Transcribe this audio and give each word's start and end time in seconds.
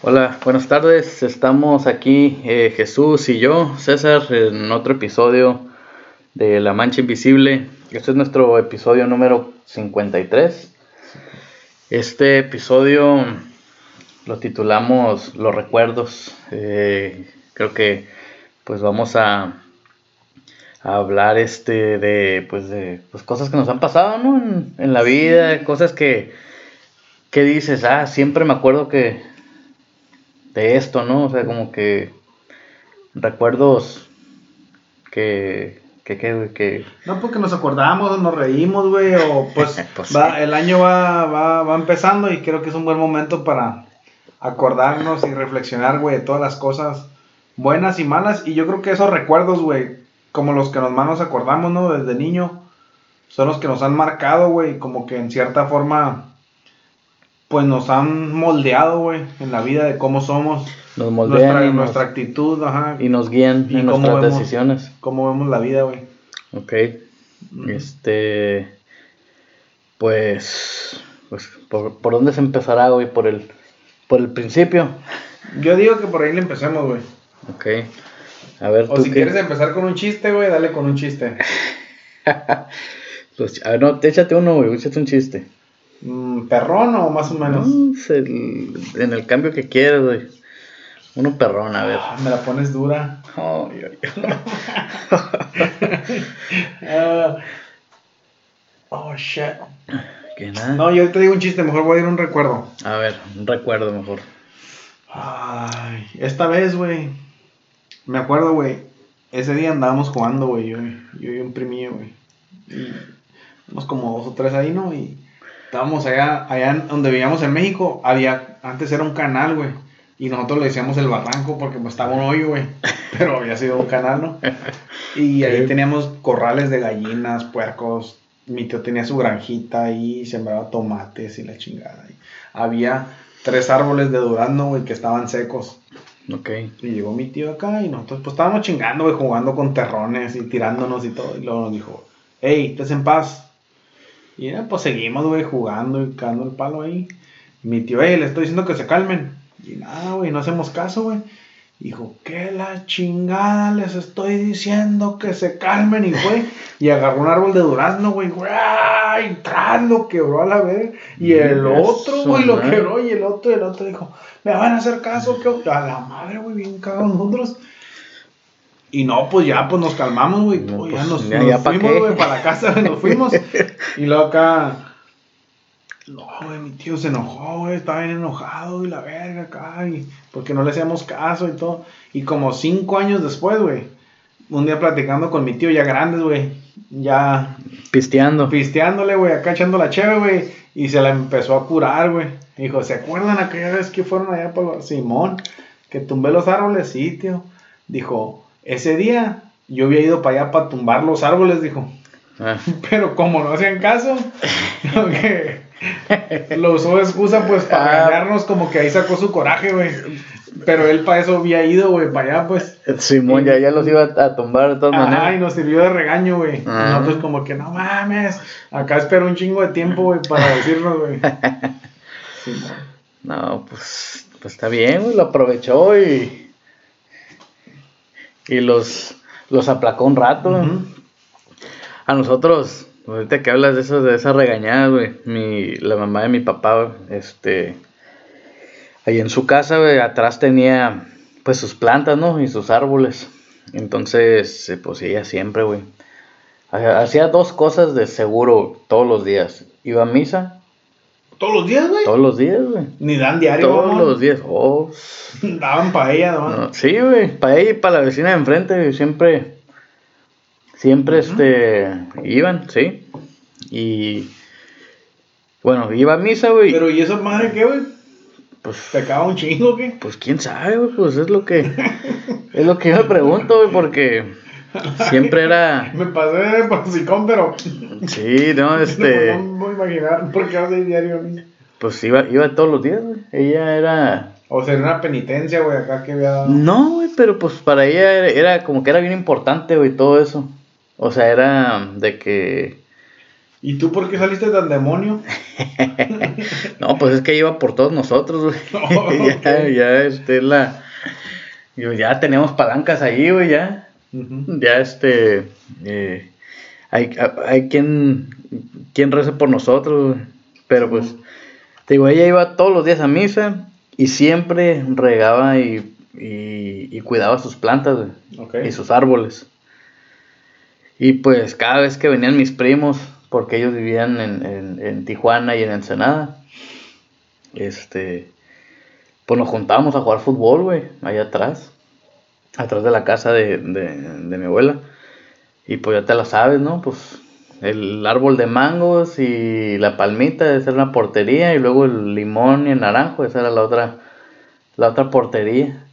Hola, 0.00 0.38
buenas 0.44 0.68
tardes. 0.68 1.24
Estamos 1.24 1.88
aquí 1.88 2.40
eh, 2.44 2.72
Jesús 2.76 3.28
y 3.28 3.40
yo, 3.40 3.74
César, 3.78 4.32
en 4.32 4.70
otro 4.70 4.94
episodio 4.94 5.60
de 6.34 6.60
La 6.60 6.72
Mancha 6.72 7.00
Invisible. 7.00 7.66
Este 7.90 8.12
es 8.12 8.16
nuestro 8.16 8.60
episodio 8.60 9.08
número 9.08 9.52
53. 9.64 10.72
Este 11.90 12.38
episodio 12.38 13.24
lo 14.26 14.38
titulamos 14.38 15.34
Los 15.34 15.52
recuerdos. 15.52 16.32
Eh, 16.52 17.28
creo 17.52 17.74
que 17.74 18.06
pues 18.62 18.80
vamos 18.80 19.16
a, 19.16 19.54
a 20.84 20.94
hablar 20.94 21.38
este 21.38 21.98
de 21.98 22.46
pues 22.48 22.68
de 22.68 23.00
pues, 23.10 23.24
cosas 23.24 23.50
que 23.50 23.56
nos 23.56 23.68
han 23.68 23.80
pasado 23.80 24.18
¿no? 24.18 24.36
en, 24.36 24.74
en 24.78 24.92
la 24.92 25.02
vida, 25.02 25.64
cosas 25.64 25.92
que, 25.92 26.32
que 27.32 27.42
dices, 27.42 27.82
ah, 27.82 28.06
siempre 28.06 28.44
me 28.44 28.52
acuerdo 28.52 28.88
que 28.88 29.26
de 30.58 30.76
esto, 30.76 31.04
¿no? 31.04 31.26
O 31.26 31.30
sea, 31.30 31.44
como 31.44 31.70
que 31.70 32.12
recuerdos 33.14 34.08
que, 35.12 35.80
que, 36.04 36.18
que, 36.18 36.50
que 36.54 36.84
No, 37.06 37.20
porque 37.20 37.38
nos 37.38 37.52
acordamos, 37.52 38.20
nos 38.20 38.34
reímos, 38.34 38.88
güey, 38.88 39.14
o 39.14 39.48
pues, 39.54 39.84
Pues 39.94 40.14
va, 40.14 40.36
sí. 40.36 40.42
el 40.42 40.54
año 40.54 40.80
va, 40.80 41.26
va, 41.26 41.62
va 41.62 41.74
empezando 41.76 42.32
y 42.32 42.38
creo 42.42 42.62
que 42.62 42.70
es 42.70 42.74
un 42.74 42.84
buen 42.84 42.98
momento 42.98 43.44
para 43.44 43.86
acordarnos 44.40 45.24
y 45.24 45.32
reflexionar, 45.32 46.00
güey, 46.00 46.16
de 46.16 46.22
todas 46.22 46.40
las 46.40 46.56
cosas 46.56 47.06
buenas 47.56 47.98
y 47.98 48.04
malas. 48.04 48.42
Y 48.46 48.54
yo 48.54 48.66
creo 48.66 48.82
que 48.82 48.90
esos 48.90 49.10
recuerdos, 49.10 49.60
güey, 49.60 49.96
como 50.32 50.52
los 50.52 50.70
que 50.70 50.80
nos 50.80 50.90
más 50.90 51.06
nos 51.06 51.20
acordamos, 51.20 51.70
¿no? 51.72 51.92
Desde 51.92 52.18
niño, 52.18 52.62
son 53.28 53.48
los 53.48 53.58
que 53.58 53.68
nos 53.68 53.82
han 53.82 53.94
marcado, 53.94 54.48
güey, 54.50 54.78
como 54.78 55.06
que 55.06 55.16
en 55.16 55.30
cierta 55.30 55.66
forma, 55.66 56.27
pues 57.48 57.64
nos 57.66 57.88
han 57.90 58.32
moldeado, 58.32 59.00
güey, 59.00 59.22
en 59.40 59.50
la 59.52 59.62
vida 59.62 59.84
de 59.84 59.96
cómo 59.98 60.20
somos, 60.20 60.68
nos 60.96 61.10
moldean 61.10 61.40
nuestra, 61.48 61.62
y, 61.64 61.66
nos, 61.68 61.74
nuestra 61.74 62.02
actitud, 62.02 62.62
ajá, 62.64 62.96
y 63.00 63.08
nos 63.08 63.30
guían 63.30 63.66
y 63.70 63.76
en 63.80 63.86
cómo 63.86 63.98
nuestras 63.98 64.22
vemos. 64.22 64.38
decisiones. 64.38 64.90
cómo 65.00 65.28
vemos 65.30 65.48
la 65.48 65.58
vida, 65.58 65.82
güey. 65.82 66.00
Ok. 66.52 66.72
Este. 67.68 68.68
Pues. 69.98 71.00
Pues, 71.28 71.48
¿por, 71.68 71.98
por 71.98 72.12
dónde 72.14 72.32
se 72.32 72.40
empezará, 72.40 72.88
güey? 72.88 73.10
Por 73.12 73.26
el, 73.26 73.50
por 74.06 74.20
el 74.20 74.30
principio. 74.30 74.88
Yo 75.60 75.76
digo 75.76 75.98
que 75.98 76.06
por 76.06 76.22
ahí 76.22 76.32
le 76.32 76.40
empecemos, 76.40 76.86
güey. 76.86 77.00
Ok. 77.54 77.86
A 78.60 78.70
ver, 78.70 78.86
O 78.88 78.94
tú 78.94 79.02
si 79.02 79.10
qué- 79.10 79.16
quieres 79.16 79.36
empezar 79.36 79.72
con 79.74 79.84
un 79.84 79.94
chiste, 79.94 80.32
güey, 80.32 80.48
dale 80.50 80.72
con 80.72 80.84
un 80.86 80.96
chiste. 80.96 81.36
Pues, 83.36 83.64
a 83.64 83.70
ver, 83.70 83.80
no, 83.80 84.00
échate 84.02 84.34
uno, 84.34 84.56
güey, 84.56 84.74
échate 84.74 84.98
un 84.98 85.06
chiste. 85.06 85.46
Mm, 86.02 86.46
¿Perrón 86.48 86.94
o 86.94 87.10
más 87.10 87.30
o 87.30 87.34
menos? 87.38 87.66
No, 87.66 87.92
es 87.98 88.10
el- 88.10 88.74
en 88.96 89.12
el 89.12 89.26
cambio 89.26 89.52
que 89.52 89.68
quieras, 89.68 90.02
güey. 90.02 90.28
Uno 91.16 91.36
perrón, 91.36 91.74
a 91.74 91.84
ver. 91.84 91.98
Ah, 92.00 92.16
me 92.22 92.30
la 92.30 92.40
pones 92.42 92.72
dura. 92.72 93.22
Ay, 93.36 93.82
ay. 93.90 93.98
Ah. 96.82 97.36
oh, 98.90 99.14
shit. 99.16 99.54
Que 100.36 100.52
nada. 100.52 100.74
No, 100.74 100.90
yo 100.92 101.10
te 101.10 101.18
digo 101.20 101.32
un 101.34 101.40
chiste, 101.40 101.62
mejor 101.62 101.82
voy 101.82 101.98
a 101.98 102.00
ir 102.02 102.06
a 102.06 102.10
un 102.10 102.18
recuerdo. 102.18 102.68
A 102.84 102.96
ver, 102.96 103.16
un 103.36 103.46
recuerdo 103.46 103.92
mejor. 103.92 104.20
Ay, 105.12 106.06
esta 106.18 106.46
vez, 106.46 106.76
güey. 106.76 107.10
Me 108.06 108.18
acuerdo, 108.18 108.52
güey. 108.54 108.78
Ese 109.32 109.54
día 109.54 109.72
andábamos 109.72 110.08
jugando, 110.10 110.46
güey. 110.46 110.68
Yo, 110.68 110.78
yo 111.18 111.32
y 111.32 111.40
un 111.40 111.52
primillo, 111.52 111.92
güey. 111.94 112.12
Y 112.68 112.92
Unos 113.72 113.84
como 113.86 114.18
dos 114.18 114.28
o 114.28 114.34
tres 114.34 114.54
ahí, 114.54 114.70
¿no? 114.70 114.94
Y 114.94 115.18
estábamos 115.68 116.06
allá, 116.06 116.46
allá 116.48 116.86
donde 116.88 117.10
vivíamos 117.10 117.42
en 117.42 117.52
México. 117.52 118.00
Había, 118.02 118.56
antes 118.62 118.90
era 118.90 119.02
un 119.02 119.12
canal, 119.12 119.54
güey. 119.54 119.68
Y 120.18 120.30
nosotros 120.30 120.58
le 120.60 120.64
decíamos 120.66 120.96
el 120.96 121.08
barranco 121.08 121.58
porque 121.58 121.78
pues 121.78 121.92
estaba 121.92 122.14
un 122.14 122.22
hoyo, 122.22 122.48
güey. 122.48 122.62
Pero 123.18 123.36
había 123.36 123.56
sido 123.56 123.78
un 123.78 123.86
canal, 123.86 124.22
¿no? 124.22 124.38
Y 125.14 125.44
ahí 125.44 125.66
teníamos 125.66 126.06
corrales 126.22 126.70
de 126.70 126.80
gallinas, 126.80 127.44
puercos. 127.44 128.18
Mi 128.46 128.64
tío 128.64 128.80
tenía 128.80 129.04
su 129.04 129.16
granjita 129.18 129.84
ahí, 129.84 130.24
sembraba 130.24 130.70
tomates 130.70 131.38
y 131.38 131.42
la 131.42 131.58
chingada. 131.58 132.06
Y 132.08 132.14
había 132.54 133.06
tres 133.42 133.68
árboles 133.68 134.10
de 134.10 134.18
durazno, 134.18 134.68
güey, 134.68 134.84
que 134.84 134.94
estaban 134.94 135.28
secos. 135.28 135.78
Ok. 136.32 136.50
Y 136.82 136.88
llegó 136.92 137.12
mi 137.12 137.26
tío 137.26 137.52
acá 137.52 137.82
y 137.82 137.90
nosotros 137.90 138.20
pues 138.24 138.32
estábamos 138.32 138.62
chingando, 138.62 139.04
güey, 139.04 139.16
jugando 139.16 139.54
con 139.54 139.74
terrones 139.74 140.34
y 140.34 140.42
tirándonos 140.48 141.04
y 141.04 141.10
todo. 141.10 141.36
Y 141.36 141.44
luego 141.44 141.60
nos 141.62 141.72
dijo, 141.72 142.06
hey, 142.40 142.70
estés 142.70 142.90
en 142.90 143.04
paz. 143.04 143.47
Y 144.38 144.52
ya, 144.52 144.68
pues 144.68 144.82
seguimos, 144.82 145.26
güey, 145.26 145.42
jugando 145.42 146.00
y 146.02 146.12
cagando 146.12 146.44
el 146.44 146.52
palo 146.52 146.82
ahí. 146.82 147.08
Mi 147.64 147.80
tío, 147.80 148.00
hey, 148.00 148.16
le 148.16 148.26
estoy 148.26 148.42
diciendo 148.42 148.64
que 148.64 148.76
se 148.76 148.86
calmen. 148.86 149.36
Y 149.66 149.76
nada, 149.76 150.14
güey, 150.14 150.30
no 150.30 150.38
hacemos 150.38 150.70
caso, 150.70 151.02
güey. 151.02 151.18
Dijo, 151.80 152.14
que 152.24 152.52
la 152.52 152.86
chingada 152.86 153.72
les 153.72 153.96
estoy 153.96 154.36
diciendo 154.36 155.18
que 155.18 155.34
se 155.34 155.58
calmen. 155.58 156.04
Y 156.04 156.12
fue, 156.12 156.44
y 156.78 156.90
agarró 156.90 157.20
un 157.20 157.26
árbol 157.26 157.52
de 157.52 157.60
durazno, 157.60 158.12
güey, 158.12 158.28
y 158.28 159.34
tras 159.42 159.82
lo 159.82 160.06
quebró 160.08 160.42
a 160.42 160.46
la 160.46 160.60
vez. 160.60 160.92
Y 161.18 161.32
el 161.32 161.66
otro, 161.66 162.22
güey, 162.24 162.44
lo 162.44 162.56
madre. 162.56 162.70
quebró. 162.70 163.04
Y 163.04 163.10
el 163.10 163.24
otro, 163.24 163.50
y 163.50 163.54
el 163.54 163.62
otro 163.64 163.86
dijo, 163.86 164.12
me 164.44 164.52
van 164.52 164.72
a 164.72 164.76
hacer 164.78 165.00
caso, 165.02 165.40
que 165.40 165.70
a 165.70 165.80
la 165.80 165.98
madre, 165.98 166.38
güey, 166.38 166.54
bien 166.54 166.78
cagados 166.78 167.08
nosotros. 167.08 167.56
Y 168.90 169.04
no, 169.04 169.28
pues 169.28 169.46
ya, 169.46 169.68
pues 169.68 169.80
nos 169.82 169.94
calmamos, 169.94 170.42
güey. 170.42 170.60
No, 170.60 170.78
pues, 170.78 170.92
ya 170.94 171.04
nos, 171.04 171.28
ya- 171.28 171.38
nos 171.38 171.48
ya 171.48 171.58
pa' 171.62 171.70
fuimos, 171.72 171.98
güey, 171.98 172.16
para 172.16 172.36
la 172.36 172.42
casa, 172.42 172.72
güey, 172.72 172.84
nos 172.84 172.98
fuimos. 173.00 173.32
y 173.98 174.06
luego 174.06 174.24
acá, 174.24 174.94
no, 176.06 176.26
güey, 176.46 176.58
mi 176.58 176.70
tío 176.70 176.96
se 176.96 177.08
enojó, 177.08 177.58
güey, 177.60 177.76
estaba 177.76 178.00
bien 178.02 178.16
enojado 178.16 178.84
y 178.84 178.88
la 178.88 179.00
verga 179.00 179.42
acá, 179.42 179.86
y 179.86 180.08
porque 180.32 180.54
no 180.54 180.62
le 180.62 180.70
hacíamos 180.70 181.02
caso 181.02 181.48
y 181.48 181.52
todo. 181.52 181.84
Y 182.14 182.22
como 182.22 182.52
cinco 182.52 182.98
años 182.98 183.22
después, 183.22 183.58
güey, 183.60 183.84
un 184.48 184.64
día 184.64 184.80
platicando 184.80 185.30
con 185.30 185.44
mi 185.44 185.52
tío 185.54 185.70
ya 185.70 185.84
grandes, 185.84 186.22
güey, 186.22 186.52
ya 186.88 187.56
Pisteando. 187.90 188.48
pisteándole, 188.48 189.16
güey, 189.16 189.32
acá 189.32 189.52
echando 189.52 189.76
la 189.76 189.90
cheve, 189.90 190.18
güey, 190.18 190.44
y 190.74 190.88
se 190.88 191.02
la 191.02 191.10
empezó 191.10 191.56
a 191.56 191.66
curar, 191.66 192.10
güey. 192.10 192.28
Dijo, 192.56 192.82
¿se 192.82 192.94
acuerdan 192.94 193.38
aquella 193.38 193.74
vez 193.76 193.90
que 193.90 194.02
fueron 194.02 194.32
allá 194.32 194.54
para 194.54 194.80
Simón? 194.80 195.42
Que 195.90 196.00
tumbé 196.00 196.30
los 196.30 196.48
árboles, 196.48 196.88
sí, 196.88 197.18
tío. 197.18 197.42
Dijo, 197.86 198.44
ese 198.68 198.96
día 198.96 199.42
yo 199.68 199.86
había 199.86 200.00
ido 200.00 200.22
para 200.22 200.42
allá 200.42 200.50
para 200.50 200.68
tumbar 200.68 201.02
los 201.04 201.22
árboles, 201.24 201.60
dijo. 201.62 201.90
Ah, 202.40 202.56
Pero 202.90 203.16
como 203.16 203.42
no 203.42 203.52
hacían 203.52 203.78
caso, 203.80 204.16
lo 206.56 206.72
usó 206.74 206.96
de 206.96 207.02
excusa, 207.02 207.46
pues, 207.46 207.64
para 207.64 207.84
Ah. 207.84 208.02
engañarnos, 208.06 208.44
como 208.44 208.70
que 208.70 208.80
ahí 208.80 208.90
sacó 208.90 209.16
su 209.16 209.30
coraje, 209.32 209.72
güey. 209.72 209.90
Pero 210.64 210.86
él 210.86 211.00
para 211.00 211.20
eso 211.20 211.36
había 211.36 211.64
ido, 211.66 211.90
güey, 211.90 212.10
para 212.12 212.30
allá, 212.38 212.48
pues. 212.48 212.78
Simón 212.98 213.44
ya, 213.44 213.58
ya 213.58 213.70
los 213.70 213.86
iba 213.86 214.02
a 214.02 214.34
tumbar 214.34 214.74
de 214.74 214.80
todas 214.80 214.94
Ajá, 214.94 215.06
y 215.06 215.10
maneras. 215.14 215.40
nos 215.40 215.52
sirvió 215.54 215.80
de 215.80 215.90
regaño, 215.90 216.38
güey. 216.38 216.62
Ah. 216.66 216.96
Nosotros 216.98 217.20
como 217.20 217.44
que, 217.44 217.54
no 217.54 217.70
mames, 217.70 218.40
acá 218.70 218.96
espero 218.96 219.26
un 219.26 219.34
chingo 219.36 219.62
de 219.62 219.68
tiempo, 219.68 220.02
güey, 220.02 220.20
para 220.28 220.46
decirnos, 220.56 220.98
güey. 221.00 221.20
Sí, 222.44 222.52
No, 223.22 223.66
pues, 223.68 224.26
pues 224.40 224.54
está 224.54 224.68
bien, 224.68 225.02
güey, 225.02 225.16
lo 225.16 225.24
aprovechó 225.24 225.98
y. 225.98 226.47
Y 228.48 228.60
los, 228.60 229.14
los 229.50 229.68
aplacó 229.68 230.04
un 230.04 230.16
rato. 230.16 230.50
A 232.06 232.14
nosotros, 232.14 232.86
ahorita 233.06 233.42
que 233.42 233.50
hablas 233.50 233.74
de 233.74 233.82
eso, 233.82 234.02
de 234.02 234.14
esas 234.14 234.34
regañadas, 234.34 234.90
güey, 234.90 235.12
mi, 235.24 235.76
la 235.76 235.96
mamá 235.96 236.22
de 236.22 236.28
mi 236.30 236.40
papá, 236.40 236.92
este, 237.10 237.76
ahí 239.06 239.20
en 239.20 239.28
su 239.30 239.46
casa, 239.46 239.78
güey, 239.78 239.98
atrás 239.98 240.38
tenía, 240.38 241.06
pues, 241.42 241.58
sus 241.58 241.74
plantas, 241.74 242.16
¿no? 242.16 242.40
Y 242.40 242.48
sus 242.48 242.70
árboles. 242.70 243.28
Entonces, 243.74 244.68
eh, 244.70 244.78
pues, 244.78 245.02
ella 245.02 245.24
siempre, 245.24 245.62
güey, 245.64 245.80
ha- 246.70 247.00
hacía 247.00 247.28
dos 247.28 247.52
cosas 247.52 247.94
de 247.94 248.06
seguro 248.06 248.80
todos 248.88 249.06
los 249.06 249.24
días. 249.24 249.64
Iba 249.84 250.02
a 250.02 250.06
misa 250.06 250.57
¿Todos 251.38 251.54
los 251.54 251.66
días, 251.68 251.88
güey? 251.88 252.04
todos 252.04 252.18
los 252.18 252.36
días, 252.36 252.60
güey. 252.60 252.84
Ni 252.98 253.16
dan 253.16 253.38
diario, 253.38 253.68
Todos 253.68 253.96
los 253.96 254.20
días. 254.20 254.40
Oh, 254.44 254.90
Daban 255.42 255.92
para 255.92 256.12
ella, 256.12 256.32
¿no? 256.32 256.48
no, 256.50 256.74
sí, 256.74 256.98
güey, 256.98 257.28
para 257.38 257.58
ella 257.58 257.70
y 257.70 257.74
para 257.74 258.00
la 258.00 258.04
vecina 258.04 258.30
de 258.30 258.36
enfrente, 258.36 258.74
güey, 258.74 258.92
siempre, 258.92 259.54
siempre, 260.74 261.20
este, 261.20 261.96
iban, 262.24 262.68
sí. 262.68 263.06
Y, 263.70 264.30
bueno, 265.62 265.92
iba 265.92 266.14
a 266.14 266.18
misa, 266.18 266.50
güey. 266.50 266.72
Pero, 266.72 266.90
¿y 266.90 267.00
esa 267.00 267.16
madre 267.16 267.52
qué, 267.52 267.64
güey? 267.64 267.80
Pues, 268.62 268.88
¿Te 268.90 268.98
acaba 268.98 269.26
un 269.26 269.36
chingo, 269.36 269.76
qué? 269.76 269.96
pues 270.00 270.16
quién 270.16 270.40
sabe, 270.40 270.76
güey, 270.76 270.90
pues 270.96 271.16
es 271.16 271.30
lo 271.30 271.44
que, 271.44 271.60
es 272.52 272.66
lo 272.66 272.78
que 272.78 272.90
yo 272.90 272.96
me 272.96 273.04
pregunto, 273.04 273.58
güey, 273.58 273.70
porque 273.70 274.24
siempre 275.10 275.44
era, 275.44 275.90
Me 275.94 276.06
pasé 276.06 276.36
de 276.36 276.64
porcicón, 276.64 277.26
pero. 277.26 277.54
sí, 277.58 278.52
no, 278.54 278.78
este, 278.80 279.34
No 279.34 279.42
me 279.42 279.58
voy 279.58 279.70
a 279.70 279.74
imaginar 279.74 280.32
por 280.32 280.48
qué 280.48 280.58
hace 280.58 280.84
diario 280.84 281.18
a 281.18 281.22
mí. 281.22 281.42
pues 281.78 282.02
iba, 282.04 282.28
iba 282.28 282.54
todos 282.54 282.70
los 282.70 282.82
días, 282.82 283.02
güey. 283.02 283.18
Ella 283.32 283.76
era, 283.76 284.32
O 284.48 284.64
sea, 284.64 284.76
una 284.76 285.00
penitencia, 285.00 285.60
güey, 285.60 285.76
acá 285.76 286.02
que 286.04 286.12
había 286.12 286.30
dado. 286.30 286.48
no, 286.48 286.90
güey, 286.90 287.10
pero 287.16 287.38
pues 287.38 287.54
para 287.54 287.86
ella 287.86 288.12
era, 288.12 288.28
era 288.28 288.64
como 288.64 288.82
que 288.82 288.90
era 288.90 289.00
bien 289.00 289.12
importante, 289.12 289.76
güey, 289.76 289.90
todo 289.90 290.20
eso. 290.20 290.48
O 290.96 291.10
sea, 291.10 291.28
era 291.28 291.88
de 291.96 292.18
que 292.18 292.88
¿Y 293.60 293.78
tú 293.78 293.90
por 293.90 294.08
qué 294.08 294.18
saliste 294.18 294.50
tan 294.50 294.68
demonio? 294.68 295.20
no, 296.78 296.96
pues 296.96 297.14
es 297.14 297.20
que 297.22 297.34
iba 297.34 297.58
por 297.58 297.74
todos 297.74 297.92
nosotros, 297.92 298.44
güey. 298.44 298.58
Oh, 298.96 299.10
ya, 299.42 299.68
ya, 299.68 300.02
este, 300.04 300.42
la... 300.42 300.84
Ya 301.76 302.18
teníamos 302.18 302.52
palancas 302.52 303.02
ahí, 303.02 303.30
güey, 303.30 303.50
ya. 303.50 303.87
Ya, 304.12 304.80
este... 304.80 305.48
eh, 305.84 306.30
hay, 306.90 307.10
hay 307.46 307.68
quien, 307.68 308.30
quien 308.94 309.12
rece 309.12 309.32
por 309.32 309.48
nosotros. 309.50 310.16
Pero 310.68 310.90
pues, 310.90 311.14
te 311.86 311.94
digo, 311.94 312.08
ella 312.08 312.26
iba 312.26 312.56
todos 312.56 312.72
los 312.72 312.84
días 312.84 313.00
a 313.00 313.08
misa 313.08 313.68
y 313.96 314.08
siempre 314.08 314.84
regaba 314.94 315.58
y, 315.58 315.94
y, 316.14 316.88
y 316.96 317.00
cuidaba 317.02 317.38
sus 317.38 317.56
plantas, 317.56 317.98
y 318.64 318.72
sus 318.72 318.90
árboles. 318.90 319.46
Y 320.98 321.14
pues 321.14 321.54
cada 321.54 321.80
vez 321.80 321.96
que 321.96 322.08
venían 322.08 322.36
mis 322.36 322.50
primos, 322.52 322.98
porque 323.30 323.56
ellos 323.56 323.72
vivían 323.74 324.20
en, 324.20 324.44
en- 324.44 324.86
en 324.86 325.04
Tijuana 325.04 325.56
y 325.56 325.62
en 325.62 325.70
Ensenada, 325.70 326.42
este, 327.54 328.30
pues 329.26 329.38
nos 329.38 329.48
juntábamos 329.48 329.94
a 329.96 330.00
jugar 330.00 330.20
fútbol, 330.20 330.62
güey, 330.62 330.84
allá 331.02 331.22
atrás, 331.24 331.72
atrás 332.56 332.82
de 332.82 332.90
la 332.90 333.04
casa 333.04 333.32
de, 333.32 333.58
de, 333.58 333.96
de 333.96 334.38
mi 334.38 334.46
abuela. 334.46 334.76
Y 335.66 335.76
pues 335.76 336.00
ya 336.00 336.06
te 336.06 336.14
la 336.14 336.24
sabes, 336.24 336.60
¿no? 336.60 336.80
Pues 336.80 337.20
el 337.60 338.06
árbol 338.06 338.36
de 338.36 338.46
mangos 338.46 339.18
y 339.18 339.78
la 339.78 339.96
palmita, 339.96 340.54
esa 340.54 340.70
era 340.70 340.82
una 340.82 340.92
portería, 340.92 341.54
y 341.54 341.58
luego 341.58 341.84
el 341.84 342.14
limón 342.14 342.66
y 342.66 342.70
el 342.70 342.80
naranjo, 342.80 343.24
esa 343.24 343.40
era 343.40 343.50
la 343.50 343.62
otra, 343.62 343.96
la 344.76 344.88
otra 344.88 345.10
portería. 345.10 345.84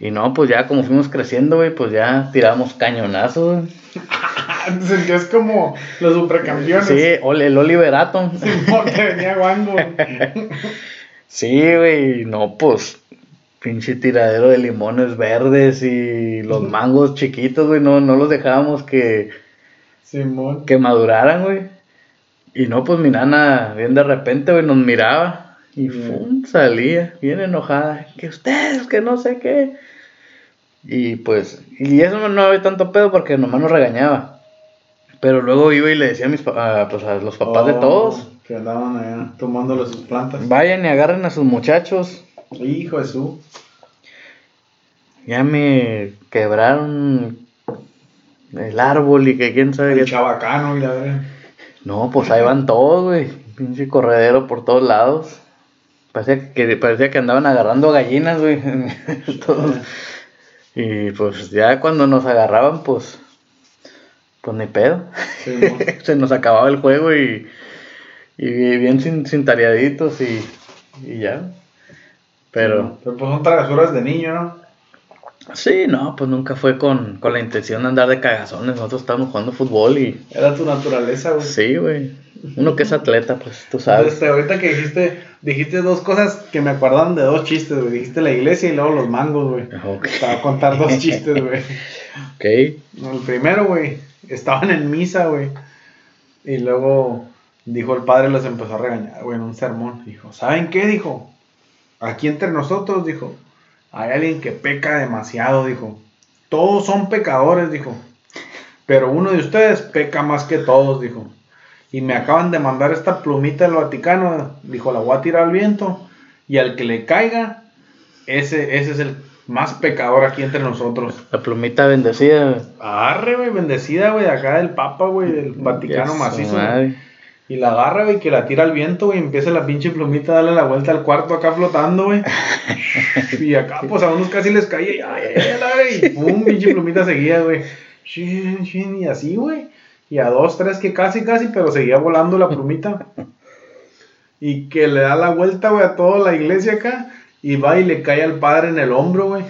Y 0.00 0.10
no, 0.10 0.32
pues 0.32 0.48
ya 0.48 0.66
como 0.66 0.84
fuimos 0.84 1.08
creciendo, 1.08 1.56
güey, 1.56 1.74
pues 1.74 1.90
ya 1.90 2.30
tiramos 2.32 2.74
cañonazos, 2.74 3.62
güey. 3.62 3.72
Sentías 4.86 5.24
como 5.24 5.74
los 6.00 6.14
supercampeones. 6.14 6.86
Sí, 6.86 7.02
el 7.02 7.58
Oliver 7.58 7.94
Atom. 7.94 8.38
Simón, 8.38 8.84
te 8.94 9.04
venía 9.04 9.34
guango. 9.34 9.76
Sí, 11.30 11.60
güey, 11.60 12.24
no, 12.24 12.56
pues, 12.56 13.02
pinche 13.60 13.96
tiradero 13.96 14.48
de 14.48 14.58
limones 14.58 15.16
verdes 15.16 15.82
y 15.82 16.42
los 16.42 16.62
mangos 16.62 17.14
chiquitos, 17.14 17.66
güey, 17.66 17.80
no, 17.80 18.00
no 18.00 18.16
los 18.16 18.28
dejábamos 18.28 18.82
que, 18.84 19.30
Simón. 20.02 20.64
que 20.66 20.78
maduraran, 20.78 21.44
güey. 21.44 21.62
Y 22.54 22.66
no, 22.66 22.84
pues 22.84 22.98
mi 22.98 23.10
nana, 23.10 23.74
bien 23.76 23.94
de 23.94 24.02
repente, 24.02 24.52
güey, 24.52 24.64
nos 24.64 24.76
miraba 24.76 25.58
y. 25.74 25.88
¡fum! 25.88 26.44
salía, 26.44 27.14
bien 27.20 27.40
enojada, 27.40 28.06
que 28.16 28.28
ustedes, 28.28 28.86
que 28.86 29.00
no 29.00 29.16
sé 29.16 29.38
qué. 29.38 29.76
Y 30.84 31.16
pues, 31.16 31.62
y 31.78 32.00
eso 32.00 32.28
no, 32.28 32.42
había 32.42 32.62
tanto 32.62 32.92
pedo 32.92 33.10
porque 33.10 33.36
nomás 33.36 33.60
nos 33.60 33.70
regañaba. 33.70 34.40
Pero 35.20 35.42
luego 35.42 35.72
iba 35.72 35.90
y 35.90 35.96
le 35.96 36.06
decía 36.06 36.26
a, 36.26 36.28
mis, 36.28 36.46
a, 36.46 36.88
pues, 36.88 37.02
a 37.02 37.16
los 37.16 37.36
papás 37.36 37.66
de 37.66 37.72
Oh, 37.72 37.80
todos, 37.80 38.28
Que 38.46 38.54
andaban 38.54 38.96
allá 38.96 39.32
tomándole 39.36 39.84
sus 39.86 39.96
plantas. 40.02 40.48
vayan 40.48 40.84
y 40.84 40.88
agarren 40.88 41.24
a 41.24 41.30
sus 41.30 41.44
muchachos. 41.44 42.24
Hijo 42.52 42.98
de 42.98 43.06
su. 43.06 43.40
Ya 45.26 45.44
me 45.44 46.14
quebraron 46.30 47.38
el 48.52 48.80
árbol 48.80 49.28
y 49.28 49.36
que 49.36 49.52
quién 49.52 49.74
sabe 49.74 49.92
El 49.92 49.98
qué. 50.00 50.04
chabacano 50.06 50.76
y 50.76 50.80
la 50.80 50.88
verdad. 50.88 51.22
No, 51.84 52.10
pues 52.10 52.30
ahí 52.30 52.42
van 52.42 52.66
todos, 52.66 53.04
güey. 53.04 53.28
Pinche 53.56 53.88
corredero 53.88 54.46
por 54.46 54.64
todos 54.64 54.82
lados. 54.82 55.40
Parecía 56.12 56.52
que, 56.54 56.76
parecía 56.76 57.10
que 57.10 57.18
andaban 57.18 57.46
agarrando 57.46 57.92
gallinas, 57.92 58.40
güey. 58.40 58.60
Todos. 59.46 59.76
Y 60.74 61.10
pues 61.10 61.50
ya 61.50 61.80
cuando 61.80 62.06
nos 62.06 62.24
agarraban, 62.24 62.82
pues. 62.82 63.18
Pues 64.40 64.56
ni 64.56 64.66
pedo. 64.66 65.04
Se 66.04 66.16
nos 66.16 66.32
acababa 66.32 66.68
el 66.68 66.76
juego 66.76 67.14
y. 67.14 67.46
Y 68.38 68.76
bien 68.78 69.00
sin, 69.00 69.26
sin 69.26 69.44
tareaditos 69.44 70.20
y. 70.20 70.42
Y 71.04 71.18
ya. 71.20 71.50
Pero. 72.58 72.98
Pero 73.04 73.16
pues 73.16 73.30
son 73.30 73.42
travesuras 73.44 73.94
de 73.94 74.02
niño, 74.02 74.34
¿no? 74.34 74.56
Sí, 75.54 75.84
no, 75.86 76.16
pues 76.16 76.28
nunca 76.28 76.56
fue 76.56 76.76
con, 76.76 77.18
con 77.18 77.32
la 77.32 77.38
intención 77.38 77.82
de 77.82 77.88
andar 77.88 78.08
de 78.08 78.18
cagazones. 78.18 78.74
Nosotros 78.74 79.02
estábamos 79.02 79.28
jugando 79.30 79.52
fútbol 79.52 79.96
y. 79.96 80.20
Era 80.32 80.56
tu 80.56 80.64
naturaleza, 80.64 81.30
güey. 81.30 81.46
Sí, 81.46 81.76
güey. 81.76 82.10
Uno 82.56 82.74
que 82.74 82.82
es 82.82 82.92
atleta, 82.92 83.36
pues 83.36 83.66
tú 83.70 83.78
sabes. 83.78 84.14
este, 84.14 84.26
ahorita 84.26 84.58
que 84.58 84.74
dijiste, 84.74 85.20
dijiste 85.40 85.82
dos 85.82 86.00
cosas 86.00 86.46
que 86.50 86.60
me 86.60 86.70
acordaron 86.70 87.14
de 87.14 87.22
dos 87.22 87.44
chistes, 87.44 87.78
güey. 87.78 87.92
Dijiste 87.92 88.20
la 88.22 88.32
iglesia 88.32 88.70
y 88.70 88.74
luego 88.74 88.90
los 88.90 89.08
mangos, 89.08 89.52
güey. 89.52 89.64
Ok. 89.84 90.08
Te 90.18 90.26
voy 90.26 90.34
a 90.34 90.42
contar 90.42 90.78
dos 90.78 90.98
chistes, 90.98 91.40
güey. 91.40 91.60
Ok. 91.60 92.44
El 92.44 93.18
primero, 93.24 93.66
güey, 93.66 93.98
estaban 94.28 94.72
en 94.72 94.90
misa, 94.90 95.28
güey. 95.28 95.50
Y 96.44 96.58
luego 96.58 97.24
dijo 97.64 97.94
el 97.94 98.02
padre, 98.02 98.30
los 98.30 98.44
empezó 98.44 98.74
a 98.74 98.78
regañar, 98.78 99.22
güey, 99.22 99.36
en 99.36 99.42
un 99.42 99.54
sermón. 99.54 100.04
Dijo, 100.04 100.32
¿saben 100.32 100.70
qué? 100.70 100.86
Dijo, 100.88 101.30
aquí 102.00 102.28
entre 102.28 102.50
nosotros, 102.50 103.04
dijo, 103.04 103.34
hay 103.92 104.10
alguien 104.12 104.40
que 104.40 104.52
peca 104.52 104.98
demasiado, 104.98 105.66
dijo. 105.66 105.98
Todos 106.48 106.86
son 106.86 107.08
pecadores, 107.08 107.70
dijo. 107.70 107.94
Pero 108.86 109.10
uno 109.10 109.30
de 109.30 109.38
ustedes 109.38 109.82
peca 109.82 110.22
más 110.22 110.44
que 110.44 110.58
todos, 110.58 111.00
dijo. 111.00 111.26
Y 111.90 112.00
me 112.00 112.14
acaban 112.14 112.50
de 112.50 112.58
mandar 112.58 112.92
esta 112.92 113.22
plumita 113.22 113.64
del 113.64 113.74
Vaticano, 113.74 114.52
dijo, 114.62 114.92
la 114.92 115.00
voy 115.00 115.16
a 115.16 115.22
tirar 115.22 115.44
al 115.44 115.52
viento. 115.52 116.00
Y 116.46 116.58
al 116.58 116.76
que 116.76 116.84
le 116.84 117.04
caiga, 117.04 117.64
ese, 118.26 118.78
ese 118.78 118.92
es 118.92 118.98
el 118.98 119.16
más 119.46 119.74
pecador 119.74 120.24
aquí 120.24 120.42
entre 120.42 120.60
nosotros. 120.60 121.14
La 121.32 121.40
plumita 121.40 121.86
bendecida. 121.86 122.50
güey. 122.50 122.62
Arre, 122.80 123.36
güey, 123.36 123.50
bendecida, 123.50 124.10
güey, 124.10 124.26
acá 124.26 124.58
del 124.58 124.70
Papa, 124.70 125.06
güey, 125.06 125.32
del 125.32 125.52
Vaticano 125.52 126.14
macizo. 126.14 126.54
madre. 126.54 126.96
Y 127.48 127.56
la 127.56 127.70
agarra, 127.70 128.04
güey, 128.04 128.20
que 128.20 128.30
la 128.30 128.46
tira 128.46 128.64
al 128.64 128.72
viento, 128.72 129.06
güey, 129.06 129.18
empieza 129.18 129.50
la 129.50 129.64
pinche 129.64 129.90
plumita 129.90 130.32
a 130.32 130.34
darle 130.36 130.52
la 130.52 130.64
vuelta 130.64 130.90
al 130.90 131.02
cuarto 131.02 131.32
acá 131.32 131.52
flotando, 131.52 132.04
güey. 132.04 132.22
y 133.40 133.54
acá, 133.54 133.80
pues 133.88 134.02
a 134.02 134.10
unos 134.12 134.28
casi 134.28 134.50
les 134.50 134.66
caía, 134.66 134.94
y, 134.94 135.00
ay, 135.00 135.34
ay, 135.76 136.00
y 136.02 136.08
pum, 136.10 136.44
pinche 136.44 136.72
plumita 136.72 137.06
seguía, 137.06 137.40
güey. 137.40 137.62
Y 138.14 139.04
así, 139.04 139.36
güey. 139.36 139.68
Y 140.10 140.18
a 140.18 140.30
dos, 140.30 140.56
tres 140.56 140.78
que 140.78 140.92
casi, 140.92 141.24
casi, 141.24 141.48
pero 141.48 141.70
seguía 141.70 141.98
volando 141.98 142.38
la 142.38 142.48
plumita. 142.48 143.06
Y 144.40 144.68
que 144.68 144.88
le 144.88 145.00
da 145.00 145.16
la 145.16 145.30
vuelta, 145.30 145.70
güey, 145.70 145.84
a 145.84 145.96
toda 145.96 146.18
la 146.18 146.36
iglesia 146.36 146.74
acá. 146.74 147.10
Y 147.40 147.56
va 147.56 147.78
y 147.78 147.84
le 147.84 148.02
cae 148.02 148.22
al 148.22 148.38
padre 148.40 148.70
en 148.70 148.78
el 148.78 148.92
hombro, 148.92 149.28
güey. 149.28 149.44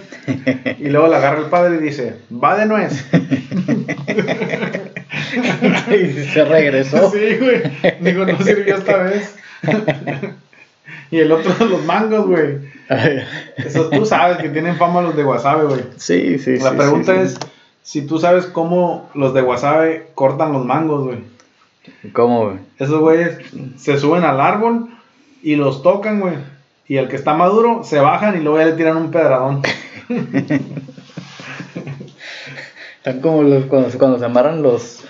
Y 0.79 0.89
luego 0.89 1.07
la 1.07 1.17
agarra 1.17 1.39
el 1.39 1.49
padre 1.49 1.77
y 1.77 1.79
dice, 1.79 2.17
va 2.31 2.57
de 2.57 2.65
nuez. 2.65 3.05
y 5.91 6.23
se 6.25 6.45
regresó. 6.45 7.11
Sí, 7.11 7.37
güey. 7.39 7.61
Digo, 8.01 8.25
no 8.25 8.41
sirvió 8.41 8.75
esta 8.75 8.97
vez. 8.97 9.35
y 11.11 11.19
el 11.19 11.31
otro 11.31 11.53
de 11.53 11.65
los 11.65 11.85
mangos, 11.85 12.27
güey. 12.27 12.57
Eso 13.57 13.89
tú 13.89 14.05
sabes 14.05 14.37
que 14.37 14.49
tienen 14.49 14.77
fama 14.77 15.01
los 15.01 15.15
de 15.15 15.23
Wasabe, 15.23 15.65
güey. 15.65 15.81
sí, 15.97 16.39
sí, 16.39 16.57
La 16.57 16.71
sí, 16.71 16.77
pregunta 16.77 17.13
sí, 17.13 17.19
es 17.21 17.39
si 17.89 18.03
tú 18.03 18.19
sabes 18.19 18.45
cómo 18.45 19.09
los 19.15 19.33
de 19.33 19.41
Wasabe 19.41 20.11
cortan 20.13 20.53
los 20.53 20.65
mangos, 20.65 21.05
güey. 21.05 21.19
¿Cómo, 22.13 22.45
güey? 22.45 22.57
Esos 22.77 22.99
güeyes 22.99 23.39
se 23.77 23.97
suben 23.97 24.23
al 24.23 24.39
árbol 24.39 24.89
y 25.41 25.55
los 25.55 25.81
tocan, 25.81 26.19
güey. 26.19 26.35
Y 26.87 26.97
el 26.97 27.07
que 27.07 27.15
está 27.15 27.33
maduro 27.33 27.83
se 27.83 27.99
bajan 27.99 28.37
y 28.37 28.43
luego 28.43 28.59
ya 28.59 28.65
le 28.65 28.73
tiran 28.73 28.97
un 28.97 29.11
pedradón. 29.11 29.61
Están 32.99 33.21
como 33.21 33.43
los, 33.43 33.65
cuando, 33.65 33.89
cuando 33.97 34.19
se 34.19 34.25
amarran 34.25 34.61
los, 34.61 35.01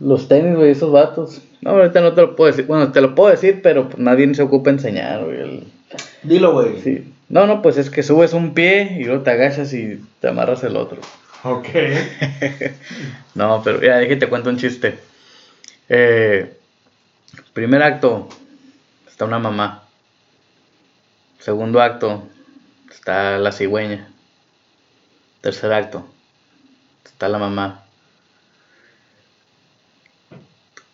los 0.00 0.28
tenis, 0.28 0.56
güey, 0.56 0.70
esos 0.70 0.90
vatos. 0.92 1.40
No, 1.60 1.70
ahorita 1.70 2.00
no 2.00 2.12
te 2.14 2.22
lo 2.22 2.34
puedo 2.36 2.50
decir. 2.50 2.66
Bueno, 2.66 2.90
te 2.92 3.00
lo 3.00 3.14
puedo 3.14 3.30
decir, 3.30 3.60
pero 3.62 3.88
pues, 3.88 3.98
nadie 3.98 4.34
se 4.34 4.42
ocupa 4.42 4.70
enseñar, 4.70 5.24
güey. 5.24 5.40
el- 5.40 5.64
Dilo, 6.22 6.52
güey. 6.52 6.80
Sí. 6.82 7.12
No, 7.28 7.46
no, 7.46 7.62
pues 7.62 7.76
es 7.78 7.88
que 7.90 8.02
subes 8.02 8.32
un 8.32 8.54
pie 8.54 8.96
y 8.98 9.04
luego 9.04 9.22
te 9.22 9.30
agachas 9.30 9.72
y 9.72 10.00
te 10.20 10.28
amarras 10.28 10.64
el 10.64 10.76
otro. 10.76 10.98
Ok. 11.44 11.66
No, 13.34 13.62
pero 13.64 13.80
ya, 13.80 13.96
déjate 13.96 14.16
te 14.16 14.28
cuento 14.28 14.50
un 14.50 14.58
chiste. 14.58 14.98
Eh, 15.88 16.52
primer 17.54 17.82
acto, 17.82 18.28
está 19.08 19.24
una 19.24 19.38
mamá. 19.38 19.84
Segundo 21.38 21.80
acto, 21.80 22.24
está 22.90 23.38
la 23.38 23.50
cigüeña. 23.52 24.08
Tercer 25.40 25.72
acto, 25.72 26.06
está 27.22 27.28
la 27.28 27.38
mamá. 27.38 27.84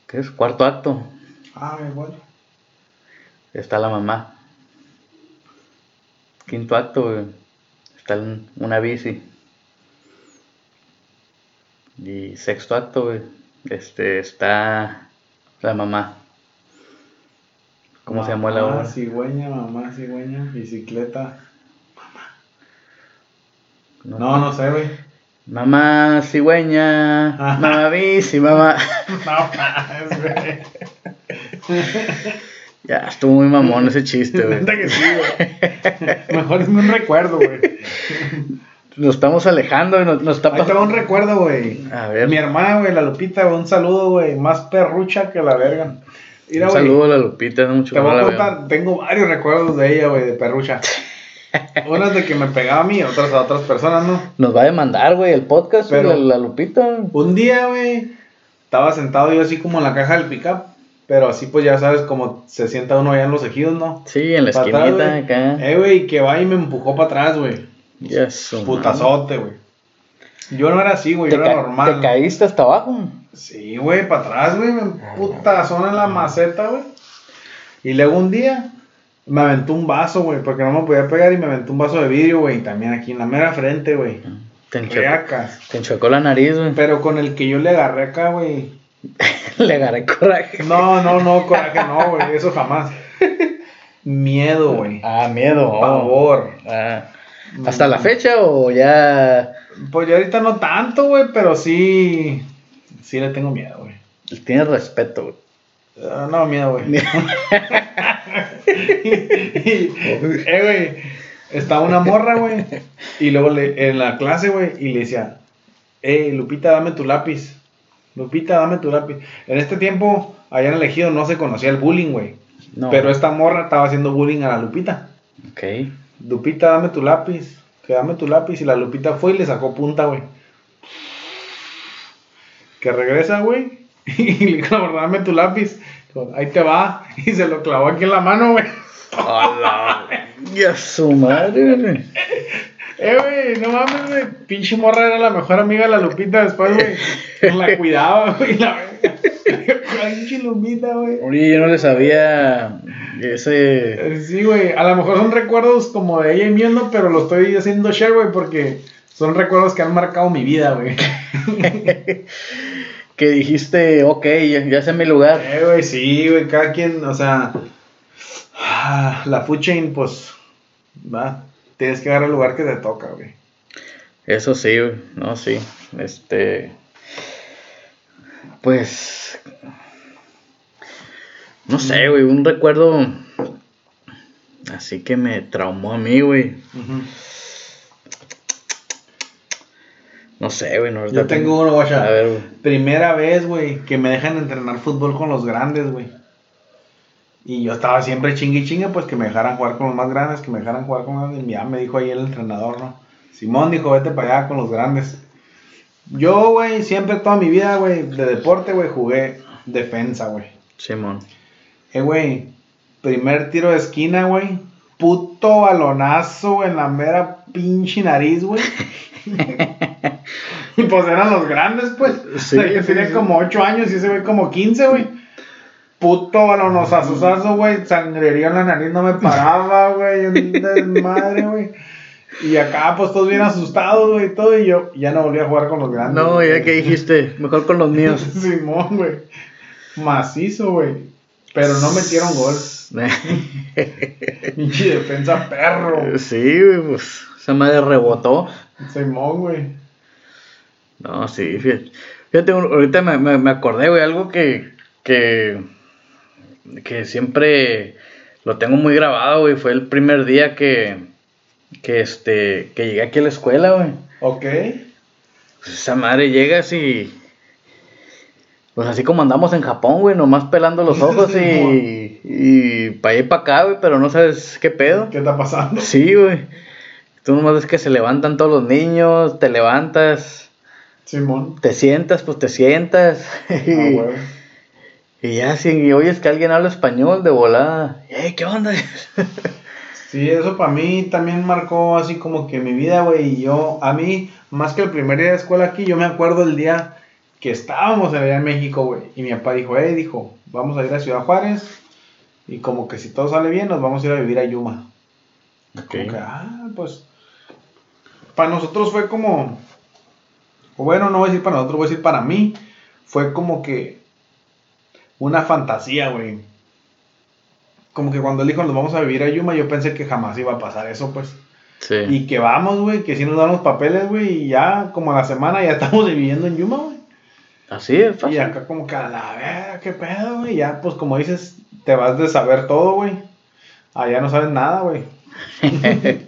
¿Qué 0.06 0.18
es? 0.18 0.30
Cuarto 0.30 0.66
acto, 0.66 1.06
Ah, 1.54 1.78
igual. 1.88 2.12
está 3.54 3.78
la 3.78 3.88
mamá. 3.88 4.34
Quinto 6.46 6.76
acto, 6.76 7.24
está 7.96 8.16
en 8.16 8.46
una 8.56 8.78
bici. 8.78 9.22
Y 11.96 12.36
sexto 12.36 12.74
acto, 12.74 13.10
este, 13.64 14.18
está 14.18 15.08
la 15.62 15.72
mamá. 15.72 16.18
¿Cómo 18.04 18.22
se 18.22 18.32
llamó 18.32 18.50
la 18.50 18.66
Mamá, 18.66 18.84
cigüeña, 18.84 19.48
mamá, 19.48 19.90
cigüeña, 19.92 20.44
bicicleta. 20.52 21.40
No, 24.04 24.18
no 24.36 24.52
sé, 24.52 24.70
güey. 24.70 25.07
Mamá 25.50 26.20
cigüeña, 26.22 27.28
Ajá. 27.34 27.58
mamá 27.58 27.88
bici, 27.88 28.38
mamá. 28.38 28.76
No 29.24 29.50
mames, 29.56 30.22
güey. 30.22 31.82
Ya, 32.84 32.98
estuvo 33.08 33.32
muy 33.34 33.46
mamón 33.48 33.88
ese 33.88 34.04
chiste, 34.04 34.42
güey. 34.42 34.64
Que 34.64 34.88
sí, 34.88 35.02
güey. 35.02 36.16
Mejor 36.42 36.62
es 36.62 36.68
un 36.68 36.88
recuerdo, 36.88 37.36
güey. 37.36 37.60
Nos 38.96 39.14
estamos 39.14 39.46
alejando 39.46 40.00
y 40.00 40.04
nos, 40.04 40.22
nos 40.22 40.36
está 40.36 40.48
Ahí 40.48 40.54
te 40.54 40.60
va 40.60 40.66
pasando. 40.68 40.82
un 40.92 40.92
recuerdo, 40.98 41.36
güey. 41.40 41.80
A 41.92 42.08
ver. 42.08 42.28
Mi 42.28 42.36
hermana, 42.36 42.80
güey, 42.80 42.92
la 42.92 43.02
Lupita, 43.02 43.44
güey, 43.44 43.56
un 43.58 43.66
saludo, 43.66 44.10
güey. 44.10 44.34
Más 44.36 44.62
perrucha 44.62 45.30
que 45.30 45.40
la 45.42 45.56
verga. 45.56 45.94
Mira, 46.50 46.66
Un 46.66 46.72
güey. 46.72 46.82
saludo 46.82 47.04
a 47.04 47.08
la 47.08 47.18
Lupita, 47.18 47.64
no 47.66 47.74
mucho 47.76 47.94
Te 47.94 48.00
voy 48.00 48.18
a 48.18 48.22
contar, 48.22 48.68
tengo 48.68 48.98
varios 48.98 49.28
recuerdos 49.28 49.76
de 49.76 49.94
ella, 49.96 50.08
güey, 50.08 50.24
de 50.26 50.32
perrucha. 50.32 50.80
Unas 51.88 52.14
de 52.14 52.24
que 52.24 52.34
me 52.34 52.46
pegaba 52.46 52.82
a 52.82 52.84
mí, 52.84 53.02
otras 53.02 53.32
a 53.32 53.42
otras 53.42 53.62
personas, 53.62 54.04
¿no? 54.04 54.20
Nos 54.36 54.54
va 54.54 54.62
a 54.62 54.64
demandar, 54.66 55.16
güey, 55.16 55.32
el 55.32 55.42
podcast, 55.42 55.88
Pero- 55.90 56.10
la, 56.10 56.16
la 56.16 56.38
Lupita. 56.38 56.86
Un 57.12 57.34
día, 57.34 57.66
güey, 57.68 58.12
estaba 58.64 58.92
sentado 58.92 59.32
yo 59.32 59.40
así 59.42 59.58
como 59.58 59.78
en 59.78 59.84
la 59.84 59.94
caja 59.94 60.18
del 60.18 60.26
pickup, 60.26 60.64
pero 61.06 61.28
así 61.28 61.46
pues 61.46 61.64
ya 61.64 61.78
sabes 61.78 62.02
como 62.02 62.44
se 62.46 62.68
sienta 62.68 62.98
uno 62.98 63.12
allá 63.12 63.24
en 63.24 63.30
los 63.30 63.42
ejidos, 63.44 63.74
¿no? 63.78 64.02
Sí, 64.06 64.34
en 64.34 64.44
la 64.44 64.52
Pa' 64.52 64.58
esquinita 64.60 65.16
acá. 65.16 65.66
Eh, 65.66 65.78
güey, 65.78 66.06
que 66.06 66.20
va 66.20 66.40
y 66.40 66.44
me 66.44 66.54
empujó 66.54 66.94
para 66.94 67.06
atrás, 67.06 67.38
güey. 67.38 67.66
Ya 68.00 68.30
su 68.30 68.64
Putazote, 68.64 69.38
güey. 69.38 69.52
Yo 70.50 70.70
no 70.70 70.80
era 70.80 70.90
así, 70.90 71.14
güey, 71.14 71.30
yo 71.32 71.42
era 71.42 71.54
normal. 71.56 71.96
te 71.96 72.06
caíste 72.06 72.44
hasta 72.44 72.62
abajo. 72.62 73.08
Sí, 73.32 73.76
güey, 73.76 74.08
para 74.08 74.20
atrás, 74.22 74.56
güey, 74.58 74.72
me 74.72 74.82
putazón 75.16 75.88
en 75.88 75.96
la 75.96 76.06
maceta, 76.06 76.68
güey. 76.68 76.82
Y 77.84 77.94
luego 77.94 78.18
un 78.18 78.30
día 78.30 78.70
me 79.28 79.40
aventó 79.42 79.74
un 79.74 79.86
vaso, 79.86 80.22
güey, 80.22 80.42
porque 80.42 80.62
no 80.62 80.72
me 80.72 80.86
podía 80.86 81.06
pegar 81.06 81.32
y 81.32 81.36
me 81.36 81.46
aventó 81.46 81.72
un 81.72 81.78
vaso 81.78 82.00
de 82.00 82.08
vidrio, 82.08 82.40
güey, 82.40 82.60
también 82.62 82.94
aquí 82.94 83.12
en 83.12 83.18
la 83.18 83.26
mera 83.26 83.52
frente, 83.52 83.94
güey. 83.94 84.20
Te, 84.70 84.80
te 84.80 85.78
enchocó 85.78 86.08
la 86.08 86.20
nariz, 86.20 86.58
güey. 86.58 86.72
Pero 86.74 87.00
con 87.00 87.18
el 87.18 87.34
que 87.34 87.48
yo 87.48 87.58
le 87.58 87.70
agarré 87.70 88.04
acá, 88.04 88.30
güey. 88.30 88.72
Le 89.58 89.74
agarré 89.74 90.04
coraje. 90.04 90.62
No, 90.62 91.02
no, 91.02 91.20
no, 91.20 91.46
coraje, 91.46 91.80
no, 91.84 92.10
güey, 92.10 92.36
eso 92.36 92.52
jamás. 92.52 92.90
Miedo, 94.04 94.74
güey. 94.74 95.00
Ah, 95.04 95.28
miedo. 95.32 95.70
oh. 95.70 95.80
Pavor. 95.80 96.52
Ah. 96.66 97.04
¿Hasta 97.66 97.88
la 97.88 97.98
fecha 97.98 98.40
o 98.40 98.70
ya 98.70 99.52
Pues 99.90 100.08
yo 100.08 100.16
ahorita 100.16 100.40
no 100.40 100.56
tanto, 100.56 101.08
güey, 101.08 101.24
pero 101.32 101.56
sí. 101.56 102.42
Sí 103.02 103.20
le 103.20 103.30
tengo 103.30 103.50
miedo, 103.50 103.78
güey. 103.78 103.94
tienes 104.44 104.68
respeto, 104.68 105.22
güey? 105.22 105.34
Ah, 106.02 106.28
no, 106.30 106.46
miedo, 106.46 106.72
güey. 106.72 106.84
eh, 108.66 110.60
güey. 110.62 111.02
Estaba 111.50 111.80
una 111.80 112.00
morra, 112.00 112.36
güey. 112.36 112.64
Y 113.20 113.30
luego 113.30 113.50
le, 113.50 113.88
en 113.88 113.98
la 113.98 114.18
clase, 114.18 114.50
güey. 114.50 114.72
Y 114.78 114.92
le 114.92 115.00
decía, 115.00 115.38
hey, 116.02 116.32
Lupita, 116.32 116.72
dame 116.72 116.92
tu 116.92 117.04
lápiz. 117.04 117.56
Lupita, 118.14 118.60
dame 118.60 118.78
tu 118.78 118.90
lápiz. 118.90 119.16
En 119.46 119.58
este 119.58 119.76
tiempo, 119.76 120.36
allá 120.50 120.68
en 120.68 120.74
el 120.74 120.82
ejido 120.82 121.10
no 121.10 121.24
se 121.26 121.38
conocía 121.38 121.70
el 121.70 121.76
bullying, 121.76 122.12
güey. 122.12 122.36
No. 122.74 122.90
Pero 122.90 123.10
esta 123.10 123.30
morra 123.30 123.62
estaba 123.64 123.86
haciendo 123.86 124.12
bullying 124.12 124.42
a 124.42 124.48
la 124.48 124.58
Lupita. 124.58 125.08
Ok. 125.52 125.88
Lupita, 126.26 126.72
dame 126.72 126.90
tu 126.90 127.02
lápiz. 127.02 127.58
Que 127.86 127.94
dame 127.94 128.14
tu 128.14 128.28
lápiz. 128.28 128.60
Y 128.60 128.64
la 128.64 128.76
Lupita 128.76 129.14
fue 129.14 129.32
y 129.32 129.38
le 129.38 129.46
sacó 129.46 129.74
punta, 129.74 130.04
güey. 130.04 130.22
Que 132.80 132.92
regresa, 132.92 133.40
güey. 133.40 133.87
Y 134.18 134.46
le 134.46 134.56
dijo, 134.58 134.74
la 134.74 134.80
verdad, 134.82 135.00
dame 135.02 135.20
tu 135.20 135.32
lápiz. 135.32 135.78
Dijo, 136.08 136.32
Ahí 136.36 136.46
te 136.46 136.62
va. 136.62 137.04
Y 137.16 137.32
se 137.32 137.46
lo 137.48 137.62
clavó 137.62 137.88
aquí 137.88 138.04
en 138.04 138.10
la 138.10 138.20
mano, 138.20 138.52
güey. 138.52 138.64
Hola, 139.16 140.06
Ya 140.54 140.76
su 140.76 141.12
madre, 141.12 141.74
güey. 141.74 142.04
Eh, 142.98 143.16
güey, 143.16 143.60
no 143.60 143.72
mames, 143.72 144.08
güey. 144.08 144.24
Pinche 144.46 144.76
morra 144.76 145.06
era 145.06 145.18
la 145.18 145.30
mejor 145.30 145.60
amiga 145.60 145.84
de 145.84 145.90
la 145.90 145.98
Lupita 145.98 146.44
después, 146.44 146.72
güey. 146.74 147.56
La 147.56 147.76
cuidaba, 147.76 148.32
güey. 148.38 148.58
La. 148.58 148.76
Pinche 149.00 150.38
Lupita, 150.40 150.94
güey. 150.94 151.18
Oye, 151.22 151.54
yo 151.54 151.60
no 151.60 151.68
le 151.68 151.78
sabía 151.78 152.80
ese. 153.22 154.20
Sí, 154.26 154.42
güey. 154.42 154.72
A 154.72 154.82
lo 154.84 154.96
mejor 154.96 155.18
son 155.18 155.30
recuerdos 155.30 155.88
como 155.88 156.20
de 156.20 156.34
ella 156.34 156.46
y 156.46 156.50
mío, 156.50 156.70
¿no? 156.70 156.90
Pero 156.90 157.08
lo 157.08 157.22
estoy 157.22 157.56
haciendo 157.56 157.92
share, 157.92 158.12
güey, 158.12 158.32
porque 158.32 158.80
son 159.14 159.34
recuerdos 159.34 159.74
que 159.74 159.82
han 159.82 159.94
marcado 159.94 160.28
mi 160.28 160.44
vida, 160.44 160.74
güey. 160.74 160.96
Que 163.18 163.30
dijiste, 163.30 164.04
ok, 164.04 164.24
ya, 164.24 164.64
ya 164.64 164.80
sé 164.80 164.92
mi 164.92 165.04
lugar. 165.04 165.42
Eh, 165.44 165.64
güey, 165.64 165.82
sí, 165.82 166.28
güey. 166.28 166.46
Cada 166.46 166.72
quien, 166.72 167.04
o 167.04 167.12
sea. 167.12 167.52
La 169.26 169.42
food 169.44 169.60
chain, 169.60 169.92
pues. 169.92 170.30
Va. 171.12 171.44
Tienes 171.76 172.00
que 172.00 172.10
agarrar 172.10 172.28
el 172.28 172.34
lugar 172.34 172.56
que 172.56 172.62
te 172.62 172.76
toca, 172.76 173.08
güey. 173.08 173.34
Eso 174.24 174.54
sí, 174.54 174.78
güey. 174.78 174.92
No, 175.16 175.36
sí. 175.36 175.58
Este. 175.98 176.70
Pues. 178.62 179.40
No 181.66 181.80
sé, 181.80 182.08
güey. 182.08 182.22
Un 182.22 182.44
recuerdo. 182.44 183.04
Así 184.72 185.00
que 185.00 185.16
me 185.16 185.40
traumó 185.40 185.92
a 185.92 185.98
mí, 185.98 186.20
güey. 186.20 186.54
Ujú. 186.72 187.02
No 190.40 190.50
sé, 190.50 190.78
güey. 190.78 190.92
No, 190.92 191.06
Yo 191.06 191.26
tengo 191.26 191.60
uno, 191.60 191.72
guacha. 191.72 192.04
A 192.04 192.10
ver, 192.10 192.28
güey. 192.28 192.40
Primera 192.62 193.14
vez, 193.14 193.46
güey, 193.46 193.80
que 193.80 193.98
me 193.98 194.10
dejan 194.10 194.38
entrenar 194.38 194.78
fútbol 194.78 195.16
con 195.16 195.28
los 195.28 195.44
grandes, 195.44 195.90
güey. 195.90 196.06
Y 197.44 197.62
yo 197.62 197.72
estaba 197.72 198.02
siempre 198.02 198.34
chingue 198.34 198.60
y 198.60 198.66
chingue, 198.66 198.88
pues 198.88 199.06
que 199.06 199.16
me 199.16 199.24
dejaran 199.24 199.56
jugar 199.56 199.78
con 199.78 199.86
los 199.88 199.96
más 199.96 200.10
grandes, 200.10 200.40
que 200.40 200.50
me 200.50 200.58
dejaran 200.58 200.84
jugar 200.84 201.04
con 201.04 201.14
los 201.14 201.24
grandes. 201.24 201.48
Y 201.48 201.52
ya 201.52 201.64
me 201.64 201.80
dijo 201.80 201.98
ahí 201.98 202.10
el 202.10 202.18
entrenador, 202.18 202.78
¿no? 202.78 202.94
Simón 203.32 203.70
dijo, 203.70 203.90
vete 203.90 204.10
para 204.10 204.38
allá 204.38 204.48
con 204.48 204.58
los 204.58 204.70
grandes. 204.70 205.18
Yo, 206.10 206.50
güey, 206.50 206.82
siempre 206.82 207.16
toda 207.16 207.36
mi 207.36 207.48
vida, 207.48 207.76
güey, 207.76 208.02
de 208.02 208.26
deporte, 208.26 208.72
güey, 208.72 208.88
jugué 208.88 209.40
defensa, 209.66 210.28
güey. 210.28 210.44
Simón. 210.76 211.20
Eh, 211.92 212.00
güey, 212.00 212.48
primer 213.00 213.50
tiro 213.50 213.70
de 213.70 213.78
esquina, 213.78 214.26
güey. 214.26 214.58
Puto 214.98 215.62
balonazo 215.62 216.64
en 216.64 216.76
la 216.76 216.88
mera 216.88 217.44
pinche 217.52 218.02
nariz, 218.02 218.44
güey. 218.44 218.62
y 220.76 220.82
pues 220.84 221.06
eran 221.06 221.30
los 221.30 221.48
grandes, 221.48 221.90
pues. 221.98 222.14
Sí, 222.38 222.58
El 222.58 222.74
que 222.74 222.82
sí, 222.82 222.88
tenía 222.88 223.08
sí. 223.08 223.12
como 223.12 223.38
8 223.38 223.64
años 223.64 223.90
y 223.90 223.96
ese 223.96 224.08
güey 224.08 224.22
como 224.22 224.50
15, 224.50 224.86
güey. 224.88 225.08
Puto 225.98 226.46
balonosazo, 226.46 227.56
güey. 227.56 227.84
Sangrería 227.86 228.48
en 228.48 228.54
la 228.54 228.64
nariz, 228.64 228.92
no 228.92 229.02
me 229.02 229.14
paraba, 229.14 229.94
güey. 229.94 230.26
Un 230.26 230.52
desmadre, 230.52 231.42
güey. 231.42 231.70
Y 232.42 232.56
acá, 232.56 232.94
pues 232.96 233.12
todos 233.12 233.28
bien 233.28 233.40
asustados, 233.40 234.12
güey, 234.12 234.26
y 234.26 234.34
todo. 234.34 234.56
Y 234.58 234.66
yo 234.66 234.92
ya 234.94 235.12
no 235.12 235.22
volví 235.22 235.40
a 235.40 235.46
jugar 235.46 235.68
con 235.68 235.80
los 235.80 235.90
grandes. 235.90 236.22
No, 236.22 236.42
ya 236.42 236.62
que 236.62 236.72
dijiste, 236.72 237.34
mejor 237.38 237.66
con 237.66 237.78
los 237.78 237.90
míos. 237.90 238.20
Simón, 238.32 238.96
güey. 238.96 239.12
Macizo, 239.96 240.72
güey. 240.72 241.08
Pero 241.54 241.74
no 241.80 241.90
metieron 241.92 242.28
gol. 242.34 242.54
Pinche 244.54 244.98
defensa 244.98 245.48
perro. 245.48 246.18
sí, 246.18 246.62
güey, 246.62 246.80
pues. 246.82 247.22
Esa 247.40 247.54
madre 247.54 247.80
rebotó. 247.80 248.46
Simón, 248.92 249.40
güey. 249.40 249.66
No, 250.98 251.28
sí, 251.28 251.58
fíjate. 251.58 251.90
Fíjate, 252.30 252.52
ahorita 252.52 253.02
me, 253.02 253.18
me, 253.18 253.38
me 253.38 253.50
acordé, 253.50 253.88
güey, 253.88 254.02
algo 254.02 254.28
que, 254.28 254.72
que, 255.02 255.62
que 256.84 257.04
siempre 257.06 257.96
lo 258.44 258.58
tengo 258.58 258.76
muy 258.76 258.94
grabado, 258.94 259.42
güey. 259.42 259.56
Fue 259.56 259.72
el 259.72 259.86
primer 259.86 260.24
día 260.24 260.54
que, 260.54 260.98
que, 261.82 262.00
este, 262.00 262.72
que 262.74 262.86
llegué 262.86 263.02
aquí 263.02 263.18
a 263.18 263.22
la 263.22 263.28
escuela, 263.28 263.72
güey. 263.72 263.90
Ok. 264.20 264.42
Pues 265.58 265.74
esa 265.74 265.94
madre 265.94 266.30
llegas 266.30 266.72
y... 266.72 267.14
Pues 268.74 268.86
así 268.86 269.02
como 269.02 269.22
andamos 269.22 269.52
en 269.54 269.62
Japón, 269.62 270.02
güey, 270.02 270.14
nomás 270.14 270.44
pelando 270.44 270.84
los 270.84 271.02
ojos 271.02 271.34
y, 271.34 272.20
y 272.24 272.90
para 272.90 273.14
allá 273.14 273.20
y 273.20 273.26
para 273.26 273.42
acá, 273.42 273.64
güey, 273.64 273.76
pero 273.80 273.98
no 273.98 274.08
sabes 274.08 274.58
qué 274.60 274.70
pedo. 274.70 275.08
¿Qué 275.10 275.18
está 275.18 275.36
pasando? 275.36 275.80
Sí, 275.80 276.14
güey. 276.14 276.46
Tú 277.24 277.34
nomás 277.34 277.54
ves 277.54 277.66
que 277.66 277.78
se 277.78 277.90
levantan 277.90 278.36
todos 278.36 278.50
los 278.50 278.68
niños, 278.68 279.38
te 279.40 279.48
levantas, 279.48 280.47
Simón. 281.08 281.56
te 281.62 281.72
sientas, 281.72 282.22
pues 282.22 282.38
te 282.38 282.50
sientas. 282.50 283.26
Ah, 283.48 283.54
y, 283.66 283.94
güey. 283.94 284.16
y 285.22 285.36
ya, 285.36 285.56
si 285.56 285.90
oyes 285.92 286.20
que 286.20 286.28
alguien 286.28 286.50
habla 286.50 286.68
español 286.68 287.24
de 287.24 287.30
volada, 287.30 288.04
¡Ey, 288.10 288.34
qué 288.34 288.44
onda! 288.44 288.72
Sí, 290.10 290.30
eso 290.30 290.56
para 290.56 290.72
mí 290.72 291.08
también 291.10 291.44
marcó 291.44 291.98
así 291.98 292.14
como 292.14 292.46
que 292.46 292.60
mi 292.60 292.72
vida, 292.72 293.02
güey. 293.02 293.34
Y 293.34 293.42
yo, 293.42 293.78
a 293.82 293.92
mí, 293.92 294.30
más 294.48 294.72
que 294.72 294.80
el 294.80 294.90
primer 294.90 295.18
día 295.18 295.32
de 295.32 295.36
escuela 295.36 295.66
aquí, 295.66 295.84
yo 295.84 295.98
me 295.98 296.06
acuerdo 296.06 296.44
el 296.44 296.56
día 296.56 296.96
que 297.40 297.50
estábamos 297.50 298.14
allá 298.14 298.36
en 298.36 298.42
México, 298.44 298.86
güey. 298.86 299.02
Y 299.16 299.22
mi 299.22 299.30
papá 299.32 299.52
dijo, 299.52 299.76
hey, 299.76 299.94
dijo, 299.94 300.34
vamos 300.46 300.78
a 300.78 300.84
ir 300.86 300.94
a 300.94 301.00
Ciudad 301.00 301.24
Juárez. 301.24 301.78
Y 302.46 302.60
como 302.60 302.88
que 302.88 302.96
si 302.96 303.10
todo 303.10 303.28
sale 303.28 303.50
bien, 303.50 303.68
nos 303.68 303.82
vamos 303.82 304.02
a 304.02 304.06
ir 304.06 304.12
a 304.12 304.20
vivir 304.20 304.38
a 304.38 304.44
Yuma. 304.44 304.86
Como 305.74 305.88
que, 305.88 306.08
ah, 306.16 306.68
pues. 306.74 307.04
Para 308.34 308.48
nosotros 308.48 308.90
fue 308.90 309.08
como. 309.08 309.58
O 310.78 310.84
Bueno, 310.84 311.10
no 311.10 311.18
voy 311.18 311.28
a 311.28 311.32
decir 311.32 311.44
para 311.44 311.56
nosotros, 311.56 311.76
voy 311.76 311.86
a 311.86 311.90
decir 311.90 312.02
para 312.02 312.22
mí. 312.22 312.54
Fue 313.04 313.34
como 313.34 313.62
que. 313.62 313.98
Una 315.18 315.42
fantasía, 315.42 316.10
güey. 316.10 316.38
Como 317.92 318.12
que 318.12 318.20
cuando 318.20 318.42
él 318.42 318.48
dijo 318.48 318.62
nos 318.62 318.74
vamos 318.74 318.94
a 318.94 319.00
vivir 319.00 319.22
a 319.24 319.28
Yuma, 319.28 319.56
yo 319.56 319.68
pensé 319.68 319.92
que 319.92 320.06
jamás 320.06 320.38
iba 320.38 320.52
a 320.52 320.58
pasar 320.58 320.86
eso, 320.86 321.12
pues. 321.12 321.34
Sí. 321.80 321.96
Y 322.08 322.26
que 322.26 322.38
vamos, 322.38 322.78
güey, 322.80 323.02
que 323.02 323.16
si 323.16 323.24
nos 323.24 323.36
dan 323.36 323.50
los 323.50 323.60
papeles, 323.60 324.08
güey, 324.08 324.44
y 324.44 324.48
ya 324.48 324.90
como 324.92 325.12
a 325.12 325.16
la 325.16 325.24
semana 325.24 325.62
ya 325.62 325.72
estamos 325.72 326.06
viviendo 326.06 326.46
en 326.46 326.56
Yuma, 326.56 326.76
güey. 326.76 326.98
Así 327.68 327.96
es, 327.96 328.18
fácil. 328.18 328.36
Y 328.36 328.38
acá 328.38 328.66
como 328.66 328.86
que 328.86 328.96
a 328.96 329.08
la 329.08 329.34
verga, 329.34 329.80
qué 329.80 329.92
pedo, 329.92 330.38
güey. 330.38 330.56
Ya, 330.56 330.80
pues 330.80 330.94
como 330.94 331.18
dices, 331.18 331.56
te 331.84 331.96
vas 331.96 332.16
de 332.18 332.28
saber 332.28 332.66
todo, 332.66 332.92
güey. 332.92 333.12
Allá 333.94 334.20
no 334.20 334.30
sabes 334.30 334.50
nada, 334.50 334.82
güey. 334.82 335.02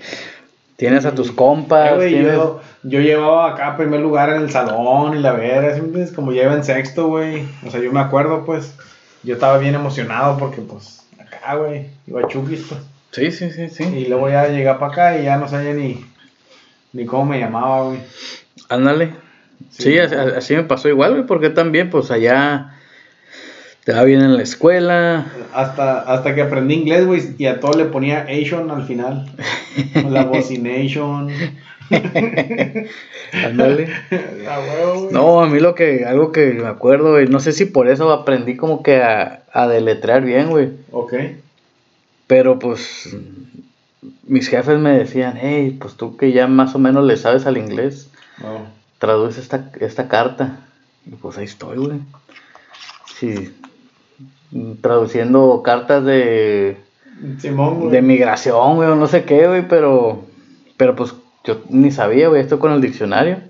tienes 0.81 1.05
a 1.05 1.15
tus 1.15 1.31
compas. 1.31 2.03
Eh, 2.03 2.23
yo, 2.25 2.63
yo, 2.85 3.01
llevaba 3.01 3.53
acá 3.53 3.77
primer 3.77 4.01
lugar 4.01 4.31
en 4.31 4.41
el 4.41 4.51
salón 4.51 5.15
y 5.15 5.21
la 5.21 5.33
verga, 5.33 5.75
¿sí 5.75 6.15
Como 6.15 6.33
lleva 6.33 6.55
en 6.55 6.65
sexto, 6.65 7.09
güey. 7.09 7.45
O 7.67 7.71
sea, 7.71 7.81
yo 7.81 7.93
me 7.93 8.01
acuerdo, 8.01 8.47
pues. 8.47 8.75
Yo 9.23 9.35
estaba 9.35 9.59
bien 9.59 9.75
emocionado 9.75 10.39
porque, 10.39 10.63
pues, 10.63 11.07
acá, 11.19 11.57
güey. 11.57 11.89
Iba 12.07 12.23
a 12.23 12.29
pues. 12.29 12.65
Sí, 13.11 13.31
sí, 13.31 13.51
sí, 13.51 13.69
sí. 13.69 13.85
Y 13.85 14.07
luego 14.07 14.31
ya 14.31 14.49
llegué 14.49 14.73
para 14.73 14.87
acá 14.87 15.19
y 15.19 15.25
ya 15.25 15.37
no 15.37 15.49
sabía 15.49 15.75
ni, 15.75 16.03
ni 16.95 17.05
cómo 17.05 17.27
me 17.27 17.39
llamaba, 17.39 17.83
güey. 17.83 18.01
Ándale. 18.71 19.13
Sí, 19.69 19.99
así, 19.99 20.57
me 20.57 20.65
pasó 20.65 20.89
igual, 20.89 21.13
güey, 21.13 21.27
porque 21.27 21.51
también, 21.51 21.91
pues 21.91 22.11
allá 22.11 22.73
te 23.91 23.97
va 23.97 24.05
bien 24.05 24.21
en 24.21 24.37
la 24.37 24.43
escuela. 24.45 25.33
Hasta, 25.53 26.01
hasta 26.01 26.33
que 26.35 26.43
aprendí 26.43 26.75
inglés, 26.75 27.07
güey, 27.07 27.35
y 27.39 27.47
a 27.47 27.59
todo 27.59 27.77
le 27.77 27.87
ponía 27.87 28.21
Asian 28.29 28.71
al 28.71 28.87
final. 28.87 29.29
la 30.09 30.25
bocination. 30.27 31.29
Ándale. 33.33 33.89
no, 35.11 35.43
a 35.43 35.49
mí 35.49 35.59
lo 35.59 35.75
que, 35.75 36.05
algo 36.05 36.31
que 36.31 36.53
me 36.53 36.69
acuerdo, 36.69 37.13
güey, 37.13 37.27
no 37.27 37.41
sé 37.41 37.51
si 37.51 37.65
por 37.65 37.89
eso 37.89 38.13
aprendí 38.13 38.57
como 38.57 38.85
que 38.85 39.03
a, 39.03 39.43
a 39.53 39.67
deletrear 39.67 40.23
bien, 40.23 40.51
güey. 40.51 40.71
Ok. 40.93 41.15
Pero 42.29 42.61
pues 42.61 43.17
mis 44.29 44.47
jefes 44.49 44.79
me 44.79 44.91
decían, 44.91 45.37
hey, 45.41 45.77
pues 45.81 45.95
tú 45.95 46.17
que 46.17 46.31
ya 46.31 46.47
más 46.47 46.77
o 46.77 46.79
menos 46.79 47.05
le 47.05 47.17
sabes 47.17 47.45
al 47.45 47.57
inglés, 47.57 48.09
traduce 48.99 49.41
esta, 49.41 49.69
esta 49.81 50.07
carta. 50.07 50.61
Y 51.07 51.17
pues 51.17 51.39
ahí 51.39 51.47
estoy, 51.47 51.79
güey. 51.79 51.99
Sí, 53.19 53.53
traduciendo 54.81 55.63
cartas 55.63 56.05
de 56.05 56.77
de 57.21 58.03
migración, 58.03 58.77
güey, 58.77 58.89
o 58.89 58.97
no 58.97 59.07
sé 59.07 59.25
qué, 59.25 59.47
güey, 59.47 59.69
pero 59.69 60.25
pero 60.77 60.97
pues 60.97 61.15
yo 61.45 61.63
ni 61.69 61.91
sabía, 61.91 62.29
güey, 62.29 62.41
esto 62.41 62.59
con 62.59 62.73
el 62.73 62.81
diccionario. 62.81 63.41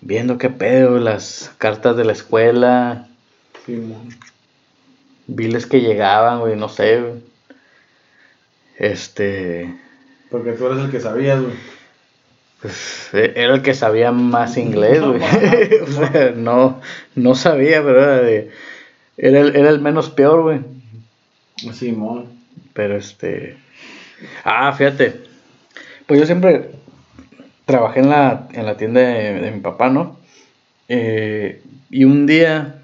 Viendo 0.00 0.38
qué 0.38 0.48
pedo, 0.48 0.98
las 0.98 1.52
cartas 1.58 1.96
de 1.96 2.04
la 2.04 2.12
escuela. 2.12 3.08
Viles 5.26 5.66
que 5.66 5.80
llegaban, 5.80 6.40
güey, 6.40 6.56
no 6.56 6.68
sé, 6.68 7.00
güey. 7.00 7.22
Este. 8.78 9.74
Porque 10.30 10.52
tú 10.52 10.66
eres 10.66 10.84
el 10.84 10.90
que 10.90 11.00
sabías, 11.00 11.40
güey. 11.40 11.54
Pues 12.62 13.10
e, 13.12 13.32
era 13.36 13.54
el 13.54 13.62
que 13.62 13.74
sabía 13.74 14.12
más 14.12 14.56
inglés, 14.56 15.00
güey. 15.02 15.20
o 15.82 15.86
sea, 15.86 16.32
no, 16.36 16.80
no 17.14 17.34
sabía, 17.34 17.82
pero 17.82 18.02
era 18.02 18.22
de 18.22 18.50
era 19.22 19.40
el, 19.40 19.54
era 19.54 19.68
el 19.68 19.80
menos 19.80 20.08
peor, 20.08 20.42
güey. 20.42 20.60
Sí, 21.74 21.92
mon. 21.92 22.24
Pero 22.72 22.96
este. 22.96 23.56
Ah, 24.44 24.72
fíjate. 24.72 25.20
Pues 26.06 26.18
yo 26.20 26.26
siempre 26.26 26.70
trabajé 27.66 28.00
en 28.00 28.08
la, 28.08 28.48
en 28.52 28.64
la 28.64 28.78
tienda 28.78 29.00
de, 29.00 29.50
mi 29.50 29.60
papá, 29.60 29.90
¿no? 29.90 30.18
Eh, 30.88 31.62
y 31.90 32.04
un 32.04 32.26
día, 32.26 32.80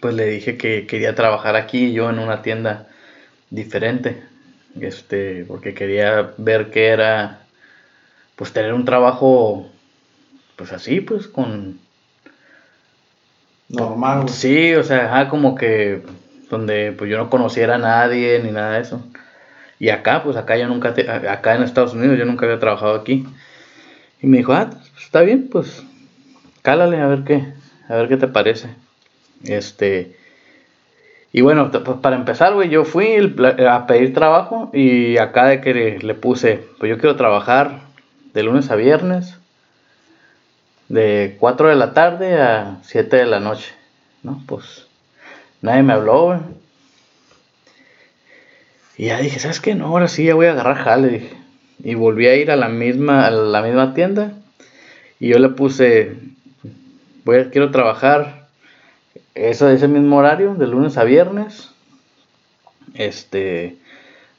pues 0.00 0.14
le 0.14 0.26
dije 0.26 0.56
que 0.56 0.86
quería 0.86 1.14
trabajar 1.14 1.54
aquí, 1.54 1.92
yo 1.92 2.08
en 2.08 2.18
una 2.18 2.40
tienda 2.40 2.88
diferente. 3.50 4.22
Este, 4.80 5.44
porque 5.44 5.74
quería 5.74 6.32
ver 6.38 6.70
qué 6.70 6.88
era, 6.88 7.42
pues 8.36 8.54
tener 8.54 8.72
un 8.72 8.86
trabajo, 8.86 9.70
pues 10.56 10.72
así, 10.72 11.02
pues 11.02 11.28
con 11.28 11.78
normal. 13.68 14.28
Sí, 14.28 14.74
o 14.74 14.82
sea, 14.82 15.28
como 15.28 15.54
que 15.54 16.02
donde 16.50 16.92
pues 16.92 17.10
yo 17.10 17.18
no 17.18 17.30
conociera 17.30 17.76
a 17.76 17.78
nadie 17.78 18.40
ni 18.42 18.50
nada 18.50 18.74
de 18.74 18.80
eso. 18.80 19.02
Y 19.78 19.90
acá, 19.90 20.22
pues 20.22 20.36
acá 20.36 20.56
yo 20.56 20.68
nunca, 20.68 20.94
acá 21.30 21.54
en 21.54 21.62
Estados 21.62 21.94
Unidos 21.94 22.18
yo 22.18 22.24
nunca 22.24 22.46
había 22.46 22.58
trabajado 22.58 22.94
aquí. 22.94 23.26
Y 24.22 24.26
me 24.26 24.38
dijo, 24.38 24.52
ah, 24.52 24.70
pues, 24.70 25.04
está 25.04 25.20
bien, 25.20 25.48
pues 25.50 25.84
cálale 26.62 27.00
a 27.00 27.06
ver 27.06 27.24
qué, 27.24 27.52
a 27.88 27.94
ver 27.96 28.08
qué 28.08 28.16
te 28.16 28.28
parece. 28.28 28.68
Este, 29.44 30.16
y 31.32 31.42
bueno, 31.42 31.70
pues 31.70 31.98
para 31.98 32.16
empezar, 32.16 32.54
güey, 32.54 32.70
yo 32.70 32.84
fui 32.84 33.36
a 33.68 33.86
pedir 33.86 34.14
trabajo 34.14 34.70
y 34.72 35.18
acá 35.18 35.46
de 35.46 35.60
que 35.60 35.98
le 36.00 36.14
puse, 36.14 36.64
pues 36.78 36.88
yo 36.88 36.98
quiero 36.98 37.16
trabajar 37.16 37.80
de 38.32 38.42
lunes 38.42 38.70
a 38.70 38.76
viernes 38.76 39.38
de 40.88 41.36
4 41.38 41.68
de 41.68 41.74
la 41.74 41.94
tarde 41.94 42.40
a 42.40 42.78
7 42.82 43.16
de 43.16 43.26
la 43.26 43.40
noche, 43.40 43.72
¿no? 44.22 44.42
Pues 44.46 44.86
nadie 45.62 45.82
me 45.82 45.92
habló. 45.92 46.40
Y 48.96 49.06
ya 49.06 49.18
dije, 49.18 49.38
¿sabes 49.38 49.60
qué? 49.60 49.74
No, 49.74 49.86
ahora 49.86 50.08
sí 50.08 50.24
ya 50.24 50.34
voy 50.34 50.46
a 50.46 50.52
agarrar 50.52 50.76
jale. 50.76 51.30
Y 51.82 51.94
volví 51.94 52.26
a 52.26 52.36
ir 52.36 52.50
a 52.50 52.56
la 52.56 52.68
misma, 52.68 53.26
a 53.26 53.30
la 53.30 53.62
misma 53.62 53.94
tienda. 53.94 54.32
Y 55.20 55.28
yo 55.28 55.38
le 55.38 55.50
puse, 55.50 56.16
voy 57.24 57.38
a, 57.38 57.50
quiero 57.50 57.70
trabajar 57.70 58.46
eso, 59.34 59.68
ese 59.68 59.88
mismo 59.88 60.16
horario, 60.16 60.54
de 60.54 60.66
lunes 60.66 60.96
a 60.96 61.04
viernes. 61.04 61.70
Este, 62.94 63.76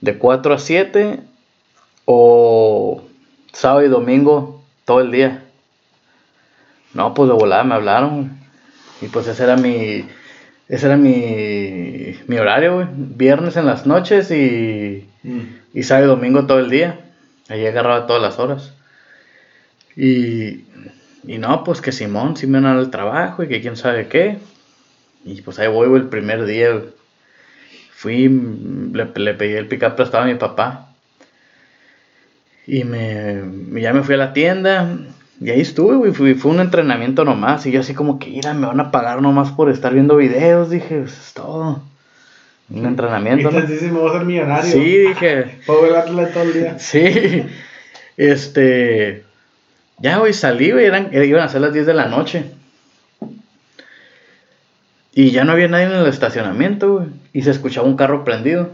de 0.01 0.17
4 0.17 0.53
a 0.55 0.60
7. 0.60 1.19
O 2.05 3.03
sábado 3.51 3.86
y 3.86 3.89
domingo 3.89 4.63
todo 4.86 5.01
el 5.01 5.12
día. 5.12 5.46
No, 6.93 7.13
pues 7.13 7.30
de 7.30 7.36
volada 7.36 7.63
me 7.63 7.76
hablaron. 7.76 8.38
Y 9.02 9.08
pues 9.08 9.28
ese 9.28 9.43
era 9.43 9.56
mi. 9.56 10.06
Ese 10.67 10.86
era 10.88 10.97
mi, 10.97 12.17
mi 12.28 12.38
horario, 12.38 12.76
güey. 12.76 12.88
Viernes 12.91 13.56
en 13.56 13.65
las 13.65 13.86
noches 13.86 14.32
y, 14.32 15.08
mm. 15.23 15.41
y 15.73 15.84
sábado 15.84 16.08
y 16.08 16.10
domingo 16.10 16.45
todo 16.45 16.60
el 16.60 16.69
día. 16.69 17.00
Ahí 17.47 17.65
agarraba 17.65 18.08
todas 18.08 18.21
las 18.21 18.39
horas. 18.39 18.73
Y, 19.95 20.65
y 21.26 21.38
no, 21.39 21.63
pues 21.63 21.82
que 21.82 21.91
Simón 21.91 22.36
sí 22.36 22.47
me 22.47 22.60
van 22.60 22.78
el 22.80 22.89
trabajo 22.89 23.43
y 23.43 23.47
que 23.47 23.62
quién 23.62 23.78
sabe 23.78 24.08
qué. 24.08 24.39
Y 25.23 25.41
pues 25.41 25.60
ahí 25.60 25.67
voy, 25.67 25.95
el 25.97 26.08
primer 26.08 26.45
día. 26.45 26.82
Fui, 27.91 28.28
le, 28.28 29.06
le 29.15 29.34
pedí 29.34 29.54
el 29.54 29.67
pick-up 29.67 29.95
prestado 29.95 30.26
a 30.26 30.28
mi 30.28 30.36
papá. 30.36 30.89
Y 32.67 32.84
me, 32.84 33.41
ya 33.82 33.93
me 33.93 34.04
fui 34.04 34.15
a 34.15 34.17
la 34.17 34.34
tienda 34.34 34.97
y 35.39 35.52
ahí 35.52 35.62
estuve, 35.62 35.95
güey, 35.95 36.13
fue, 36.13 36.34
fue 36.36 36.52
un 36.52 36.60
entrenamiento 36.60 37.23
nomás. 37.23 37.65
Y 37.65 37.71
yo 37.71 37.82
así 37.82 37.93
como 37.93 38.17
que, 38.17 38.30
mira, 38.30 38.54
me 38.54 38.65
van 38.65 38.80
a 38.80 38.91
pagar 38.91 39.21
nomás 39.21 39.52
por 39.52 39.69
estar 39.69 39.93
viendo 39.93 40.15
videos. 40.15 40.69
Dije, 40.69 41.02
pues 41.02 41.17
es 41.17 41.34
todo. 41.34 41.84
Un 42.69 42.86
entrenamiento. 42.86 43.52
¿no? 43.52 43.62
Sí, 43.67 43.86
me 43.86 44.00
voy 44.00 44.10
a 44.10 44.13
ser 44.13 44.26
millonario. 44.26 44.71
Sí, 44.71 44.97
dije. 44.97 45.60
Puedo 45.65 45.82
ver 45.84 46.34
todo 46.34 46.43
el 46.43 46.54
día. 46.54 46.80
Sí. 46.80 47.45
Este. 48.17 49.23
Ya, 50.00 50.17
güey, 50.17 50.34
salí, 50.34 50.71
güey, 50.71 50.86
eran, 50.86 51.10
iban 51.12 51.41
a 51.41 51.50
ser 51.50 51.62
las 51.62 51.73
10 51.73 51.86
de 51.86 51.93
la 51.93 52.08
noche. 52.08 52.45
Y 55.13 55.32
ya 55.32 55.43
no 55.43 55.54
había 55.54 55.67
nadie 55.67 55.86
en 55.86 55.93
el 55.93 56.06
estacionamiento, 56.06 56.93
güey. 56.93 57.08
Y 57.34 57.41
se 57.41 57.52
escuchaba 57.52 57.88
un 57.88 57.95
carro 57.95 58.23
prendido. 58.23 58.69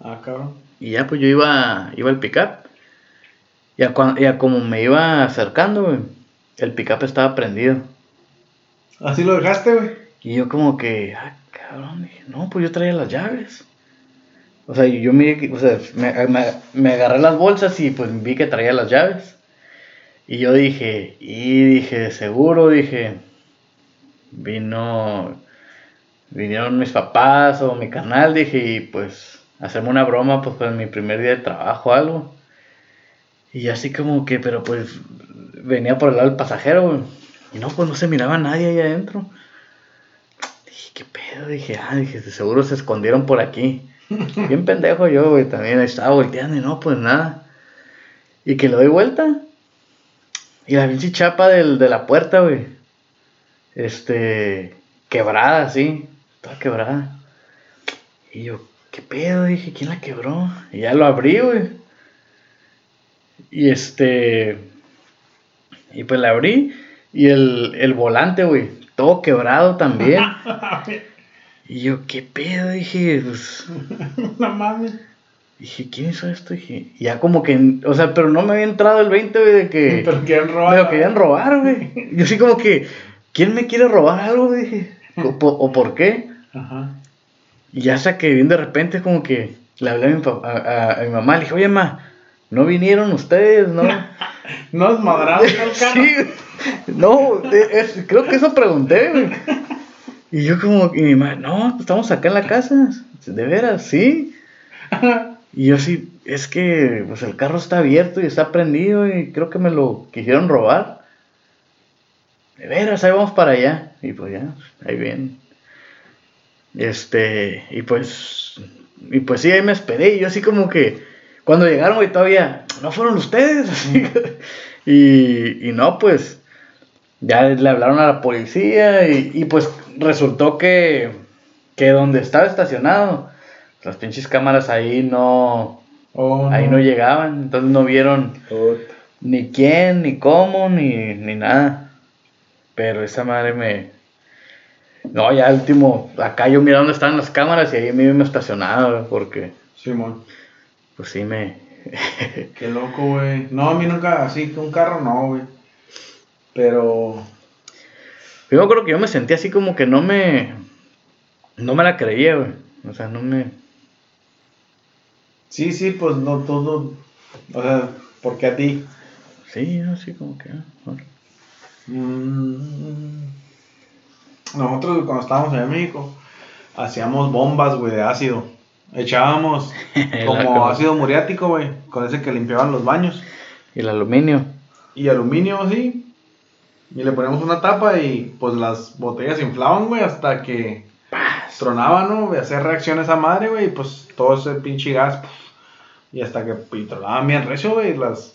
Ah, 0.00 0.18
cabrón. 0.24 0.54
Y 0.78 0.90
ya, 0.90 1.06
pues 1.08 1.20
yo 1.20 1.26
iba, 1.26 1.92
iba 1.96 2.10
al 2.10 2.20
pick-up. 2.20 2.67
Y 3.78 3.84
a, 3.84 4.38
como 4.38 4.58
me 4.58 4.82
iba 4.82 5.22
acercando, 5.22 5.84
güey, 5.84 6.00
el 6.56 6.72
pickup 6.72 7.04
estaba 7.04 7.36
prendido. 7.36 7.76
¿Así 8.98 9.22
lo 9.22 9.36
dejaste, 9.36 9.72
güey? 9.72 9.90
Y 10.20 10.34
yo 10.34 10.48
como 10.48 10.76
que, 10.76 11.14
ah, 11.14 11.36
cabrón, 11.52 12.02
dije, 12.02 12.24
no, 12.26 12.50
pues 12.50 12.64
yo 12.64 12.72
traía 12.72 12.92
las 12.92 13.08
llaves. 13.08 13.64
O 14.66 14.74
sea, 14.74 14.84
yo 14.84 15.12
me, 15.12 15.48
o 15.52 15.58
sea, 15.60 15.78
me, 16.74 16.92
agarré 16.92 17.20
las 17.20 17.38
bolsas 17.38 17.78
y 17.78 17.92
pues 17.92 18.10
vi 18.20 18.34
que 18.34 18.48
traía 18.48 18.72
las 18.72 18.90
llaves. 18.90 19.36
Y 20.26 20.38
yo 20.38 20.52
dije, 20.52 21.16
y 21.20 21.62
dije, 21.62 22.10
seguro, 22.10 22.70
dije, 22.70 23.14
vino, 24.32 25.40
vinieron 26.30 26.80
mis 26.80 26.90
papás 26.90 27.62
o 27.62 27.76
mi 27.76 27.90
canal, 27.90 28.34
dije, 28.34 28.58
y 28.58 28.80
pues, 28.80 29.38
hacerme 29.60 29.90
una 29.90 30.02
broma, 30.02 30.42
pues, 30.42 30.56
pues, 30.58 30.74
mi 30.74 30.86
primer 30.86 31.20
día 31.20 31.30
de 31.30 31.36
trabajo 31.36 31.90
o 31.90 31.92
algo. 31.92 32.37
Y 33.52 33.68
así 33.68 33.92
como 33.92 34.24
que, 34.24 34.38
pero 34.40 34.62
pues 34.62 35.00
venía 35.62 35.98
por 35.98 36.10
el 36.10 36.16
lado 36.16 36.28
del 36.28 36.36
pasajero, 36.36 37.04
Y 37.52 37.58
no, 37.58 37.68
pues 37.68 37.88
no 37.88 37.94
se 37.94 38.08
miraba 38.08 38.38
nadie 38.38 38.66
ahí 38.66 38.80
adentro. 38.80 39.26
Dije, 40.66 40.90
¿qué 40.94 41.04
pedo? 41.04 41.48
Dije, 41.48 41.78
ah, 41.78 41.96
dije, 41.96 42.20
seguro 42.20 42.62
se 42.62 42.74
escondieron 42.74 43.26
por 43.26 43.40
aquí. 43.40 43.82
Bien 44.08 44.64
pendejo 44.64 45.08
yo, 45.08 45.30
güey, 45.30 45.48
también 45.48 45.80
estaba 45.80 46.14
volteando 46.14 46.56
y 46.56 46.60
no, 46.60 46.80
pues 46.80 46.98
nada. 46.98 47.46
Y 48.44 48.56
que 48.56 48.68
le 48.68 48.76
doy 48.76 48.88
vuelta. 48.88 49.40
Y 50.66 50.76
la 50.76 50.88
pinche 50.88 51.12
chapa 51.12 51.48
del, 51.48 51.78
de 51.78 51.88
la 51.88 52.06
puerta, 52.06 52.40
güey. 52.40 52.66
Este, 53.74 54.74
quebrada, 55.08 55.62
así, 55.62 56.06
toda 56.40 56.58
quebrada. 56.58 57.18
Y 58.32 58.42
yo, 58.44 58.60
¿qué 58.90 59.00
pedo? 59.00 59.44
Dije, 59.44 59.72
¿quién 59.72 59.88
la 59.88 60.00
quebró? 60.00 60.50
Y 60.72 60.80
ya 60.80 60.92
lo 60.94 61.06
abrí, 61.06 61.38
güey. 61.40 61.70
Y 63.50 63.70
este. 63.70 64.58
Y 65.94 66.04
pues 66.04 66.20
la 66.20 66.30
abrí. 66.30 66.74
Y 67.12 67.28
el, 67.28 67.74
el 67.78 67.94
volante, 67.94 68.44
güey, 68.44 68.68
todo 68.94 69.22
quebrado 69.22 69.76
también. 69.76 70.22
y 71.68 71.80
yo, 71.80 72.06
¿qué 72.06 72.22
pedo? 72.22 72.70
Dije, 72.70 73.22
pues. 73.24 73.66
No 74.38 74.50
mames. 74.54 74.94
Dije, 75.58 75.88
¿quién 75.90 76.10
hizo 76.10 76.28
esto? 76.30 76.54
Dije, 76.54 76.86
ya 77.00 77.18
como 77.18 77.42
que, 77.42 77.58
o 77.84 77.92
sea, 77.94 78.14
pero 78.14 78.28
no 78.30 78.42
me 78.42 78.52
había 78.52 78.64
entrado 78.64 79.00
el 79.00 79.08
20, 79.08 79.40
güey, 79.40 79.52
de 79.54 79.68
que... 79.68 80.02
Pero 80.04 80.24
querían 80.24 80.48
robar. 80.48 80.78
lo 80.78 80.88
querían 80.88 81.16
robar, 81.16 81.60
güey. 81.62 82.10
Yo 82.12 82.24
así 82.24 82.38
como 82.38 82.56
que, 82.56 82.86
¿quién 83.32 83.54
me 83.54 83.66
quiere 83.66 83.88
robar 83.88 84.20
algo? 84.20 84.52
Dije, 84.52 84.92
¿o, 85.16 85.36
po- 85.36 85.48
o 85.48 85.72
por 85.72 85.96
qué? 85.96 86.30
Ajá. 86.54 86.90
Y 87.72 87.80
ya 87.80 87.94
hasta 87.94 88.18
que 88.18 88.32
bien 88.32 88.46
de 88.46 88.56
repente 88.56 89.02
como 89.02 89.24
que 89.24 89.56
le 89.80 89.90
hablé 89.90 90.06
a 90.06 90.08
mi, 90.10 90.22
a, 90.24 90.48
a- 90.48 91.00
a 91.00 91.02
mi 91.02 91.08
mamá, 91.10 91.34
le 91.38 91.40
dije, 91.42 91.54
oye, 91.54 91.66
ma, 91.66 92.08
¿no 92.50 92.64
vinieron 92.66 93.12
ustedes, 93.12 93.68
no? 93.68 93.82
No 94.72 94.94
es 94.94 95.00
madrado 95.00 95.44
el 95.44 95.52
carro. 95.78 96.02
sí, 96.02 96.14
no, 96.86 97.42
es- 97.52 98.04
creo 98.06 98.24
que 98.24 98.36
eso 98.36 98.54
pregunté, 98.54 99.10
güey. 99.10 99.28
Y 100.30 100.44
yo 100.44 100.58
como, 100.58 100.90
y 100.94 101.02
mi 101.02 101.14
mamá, 101.14 101.34
no, 101.34 101.68
pues 101.72 101.80
estamos 101.80 102.10
acá 102.10 102.28
en 102.28 102.34
la 102.34 102.46
casa, 102.46 102.90
de 103.26 103.44
veras, 103.44 103.84
sí. 103.86 104.34
Y 105.52 105.66
yo 105.66 105.78
sí, 105.78 106.10
es 106.24 106.48
que 106.48 107.04
pues 107.06 107.22
el 107.22 107.36
carro 107.36 107.58
está 107.58 107.78
abierto 107.78 108.20
y 108.22 108.26
está 108.26 108.50
prendido 108.52 109.06
y 109.06 109.32
creo 109.32 109.50
que 109.50 109.58
me 109.58 109.70
lo 109.70 110.06
quisieron 110.12 110.48
robar. 110.48 111.02
De 112.56 112.66
veras, 112.68 113.04
ahí 113.04 113.12
vamos 113.12 113.32
para 113.32 113.50
allá. 113.52 113.92
Y 114.00 114.12
pues 114.14 114.32
ya, 114.32 114.54
ahí 114.86 114.96
bien. 114.96 115.38
Este, 116.76 117.64
y 117.70 117.82
pues, 117.82 118.60
y 119.10 119.20
pues 119.20 119.40
sí, 119.40 119.50
ahí 119.50 119.62
me 119.62 119.72
esperé. 119.72 120.14
Y 120.14 120.20
yo 120.20 120.26
así 120.26 120.40
como 120.40 120.68
que, 120.68 121.02
cuando 121.48 121.64
llegaron, 121.64 121.96
güey, 121.96 122.12
todavía, 122.12 122.66
no 122.82 122.92
fueron 122.92 123.16
ustedes. 123.16 123.70
Así, 123.70 124.04
y, 124.84 125.66
y 125.66 125.72
no, 125.72 125.98
pues, 125.98 126.42
ya 127.22 127.44
le 127.44 127.70
hablaron 127.70 127.98
a 127.98 128.06
la 128.06 128.20
policía 128.20 129.08
y, 129.08 129.30
y 129.32 129.46
pues 129.46 129.66
resultó 129.96 130.58
que, 130.58 131.12
que 131.74 131.88
donde 131.88 132.20
estaba 132.20 132.44
estacionado, 132.44 133.30
las 133.82 133.96
pinches 133.96 134.28
cámaras 134.28 134.68
ahí 134.68 135.02
no, 135.02 135.80
Oh, 136.12 136.50
ahí 136.50 136.68
no 136.68 136.78
llegaban, 136.78 137.44
entonces 137.44 137.70
no 137.70 137.82
vieron 137.84 138.34
ni 139.22 139.50
quién, 139.50 140.02
ni 140.02 140.18
cómo, 140.18 140.68
ni, 140.68 141.14
ni 141.14 141.34
nada. 141.34 141.92
Pero 142.74 143.02
esa 143.02 143.24
madre 143.24 143.54
me... 143.54 143.90
No, 145.10 145.32
ya 145.32 145.50
último, 145.50 146.12
acá 146.18 146.48
yo 146.48 146.60
miraba 146.60 146.80
dónde 146.80 146.92
estaban 146.92 147.16
las 147.16 147.30
cámaras 147.30 147.72
y 147.72 147.76
ahí 147.76 147.92
me 147.94 148.02
iba 148.02 148.22
estacionado, 148.22 149.06
porque 149.08 149.52
Simón. 149.74 150.24
Pues 150.98 151.10
sí 151.10 151.24
me... 151.24 151.56
Qué 152.58 152.68
loco, 152.68 153.02
güey. 153.06 153.46
No, 153.52 153.70
a 153.70 153.74
mí 153.74 153.86
nunca, 153.86 154.26
así 154.26 154.50
que 154.50 154.58
un 154.58 154.72
carro 154.72 155.00
no, 155.00 155.28
güey. 155.28 155.42
Pero. 156.52 157.22
Yo 158.50 158.68
creo 158.68 158.84
que 158.84 158.90
yo 158.90 158.98
me 158.98 159.06
sentí 159.06 159.32
así 159.32 159.48
como 159.48 159.76
que 159.76 159.86
no 159.86 160.02
me... 160.02 160.54
No 161.56 161.76
me 161.76 161.84
la 161.84 161.96
creía, 161.96 162.34
güey. 162.34 162.50
O 162.88 162.92
sea, 162.94 163.08
no 163.08 163.22
me... 163.22 163.46
Sí, 165.48 165.72
sí, 165.72 165.92
pues 165.92 166.16
no 166.16 166.40
todo. 166.40 166.94
O 167.54 167.62
sea, 167.62 167.90
¿por 168.20 168.36
qué 168.36 168.46
a 168.46 168.56
ti? 168.56 168.84
Sí, 169.52 169.80
así 169.80 170.14
como 170.14 170.36
que... 170.36 170.50
ah, 170.50 170.64
bueno. 170.84 171.02
Mm, 171.86 173.24
Nosotros 174.56 175.04
cuando 175.06 175.22
estábamos 175.22 175.54
en 175.54 175.70
México 175.70 176.12
hacíamos 176.76 177.32
bombas, 177.32 177.76
güey, 177.76 177.92
de 177.94 178.02
ácido. 178.02 178.57
Echábamos 178.94 179.72
como 180.26 180.66
ácido 180.66 180.94
muriático, 180.94 181.48
güey, 181.48 181.70
con 181.90 182.06
ese 182.06 182.22
que 182.22 182.32
limpiaban 182.32 182.72
los 182.72 182.84
baños. 182.84 183.22
Y 183.74 183.80
el 183.80 183.88
aluminio. 183.88 184.44
Y 184.94 185.08
aluminio, 185.08 185.62
así. 185.62 186.04
Y 186.94 187.02
le 187.02 187.12
poníamos 187.12 187.42
una 187.42 187.60
tapa 187.60 187.98
y 187.98 188.34
pues 188.40 188.54
las 188.54 188.98
botellas 188.98 189.36
se 189.36 189.42
inflaban, 189.44 189.86
güey, 189.86 190.02
hasta 190.02 190.42
que 190.42 190.86
tronaban, 191.58 192.08
¿no? 192.08 192.30
De 192.30 192.38
hacer 192.38 192.62
reacciones 192.62 193.08
a 193.08 193.16
madre, 193.16 193.48
güey, 193.48 193.66
y 193.66 193.70
pues 193.70 194.08
todo 194.16 194.34
ese 194.38 194.58
pinche 194.60 194.92
gas. 194.92 195.16
puf, 195.16 195.30
y 196.12 196.22
hasta 196.22 196.44
que 196.46 196.54
y 196.72 196.84
tronaban 196.84 197.26
bien 197.26 197.46
recio, 197.46 197.74
güey, 197.74 197.94
las, 197.96 198.34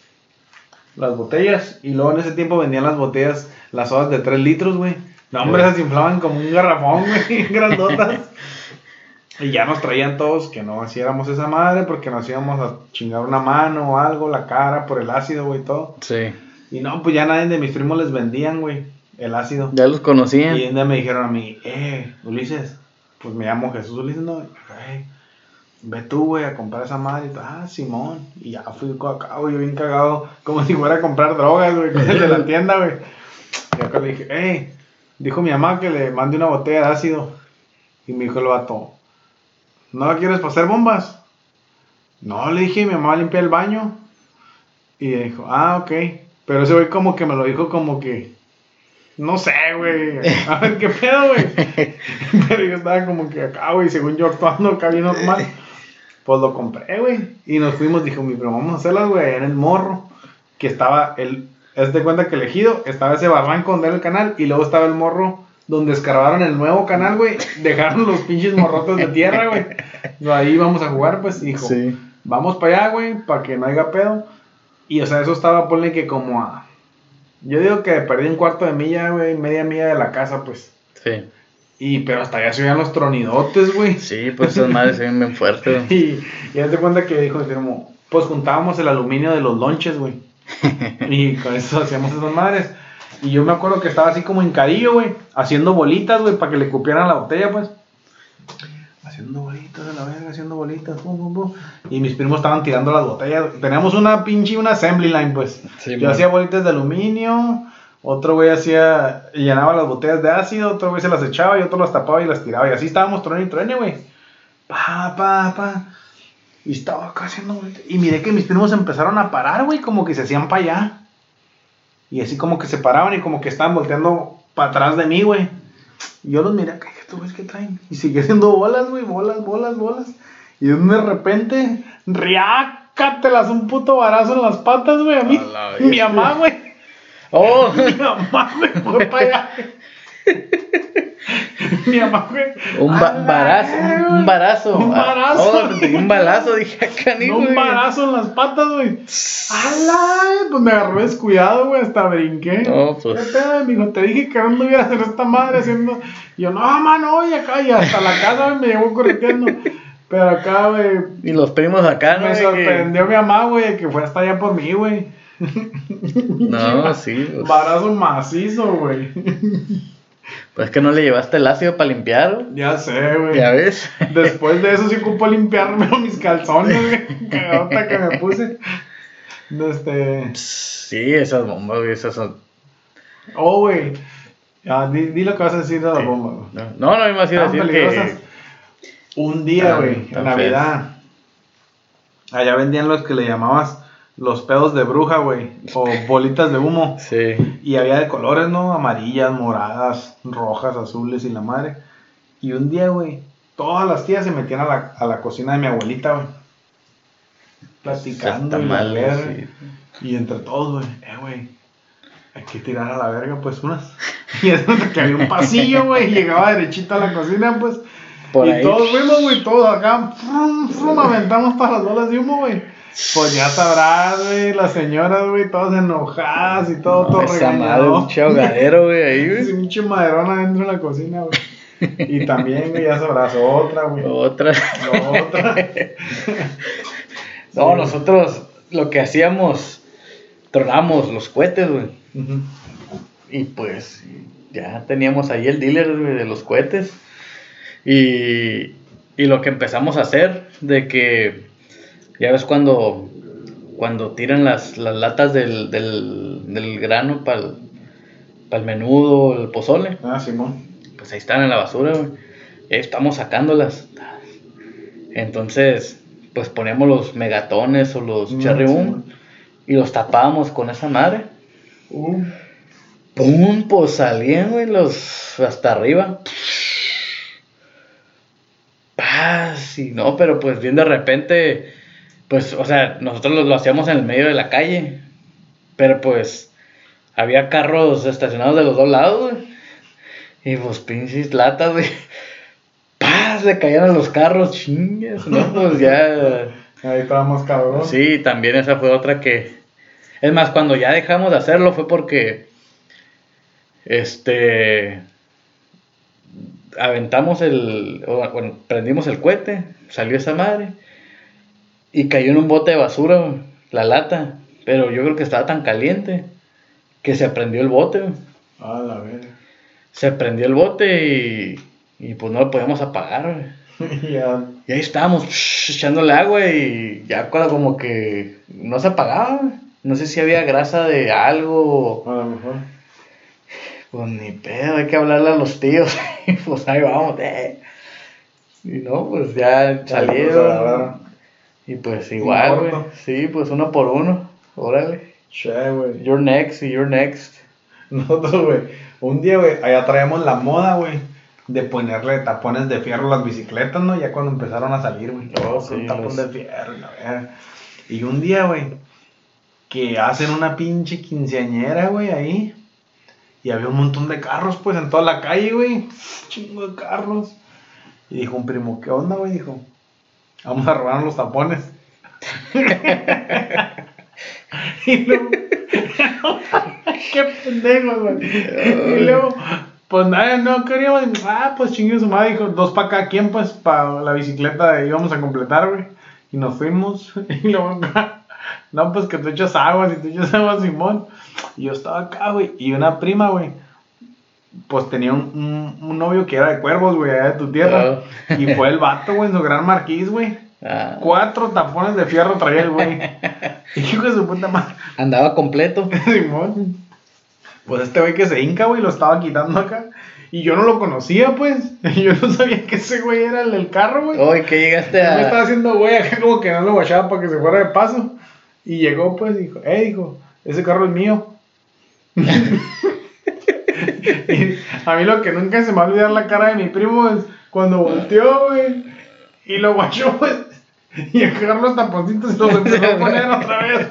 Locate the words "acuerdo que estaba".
93.52-94.10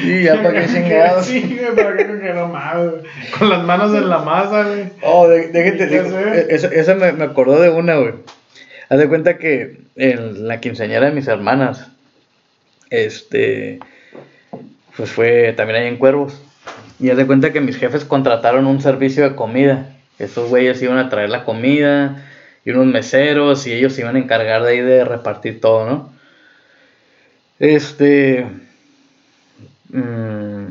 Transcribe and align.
Sí, 0.00 0.22
ya 0.24 0.42
para 0.42 0.60
qué 0.60 0.66
chingados. 0.66 1.26
Sí, 1.26 1.58
güey, 1.60 1.74
para 1.76 1.96
que 1.96 2.04
que 2.06 2.32
no 2.34 2.48
mames, 2.48 2.90
güey. 2.90 3.02
Con 3.38 3.50
las 3.50 3.62
manos 3.62 3.94
en 3.94 4.08
la 4.08 4.18
masa, 4.18 4.64
güey. 4.64 4.84
Oh, 5.02 5.28
de- 5.28 5.48
déjate, 5.48 5.88
sé. 5.88 6.46
eso, 6.54 6.68
eso 6.70 6.94
me, 6.96 7.12
me 7.12 7.24
acordó 7.24 7.60
de 7.60 7.70
una, 7.70 7.96
güey. 7.96 8.14
Haz 8.88 8.98
de 8.98 9.08
cuenta 9.08 9.38
que 9.38 9.78
en 9.96 10.48
la 10.48 10.60
quinceañera 10.60 11.06
de 11.06 11.12
mis 11.12 11.28
hermanas, 11.28 11.86
este, 12.90 13.78
pues 14.96 15.10
fue 15.12 15.52
también 15.56 15.80
ahí 15.82 15.88
en 15.88 15.96
Cuervos. 15.96 16.42
Y 17.00 17.10
haz 17.10 17.16
de 17.16 17.26
cuenta 17.26 17.52
que 17.52 17.60
mis 17.60 17.76
jefes 17.76 18.04
contrataron 18.04 18.66
un 18.66 18.80
servicio 18.80 19.24
de 19.28 19.34
comida. 19.34 19.96
Esos 20.18 20.48
güeyes 20.48 20.80
iban 20.82 20.98
a 20.98 21.08
traer 21.08 21.30
la 21.30 21.44
comida 21.44 22.22
y 22.64 22.70
unos 22.70 22.86
meseros 22.86 23.66
y 23.66 23.72
ellos 23.72 23.94
se 23.94 24.02
iban 24.02 24.16
a 24.16 24.18
encargar 24.18 24.62
de 24.62 24.70
ahí 24.70 24.80
de 24.80 25.04
repartir 25.04 25.60
todo, 25.60 25.86
¿no? 25.88 26.10
Este... 27.58 28.44
mm, 29.88 30.64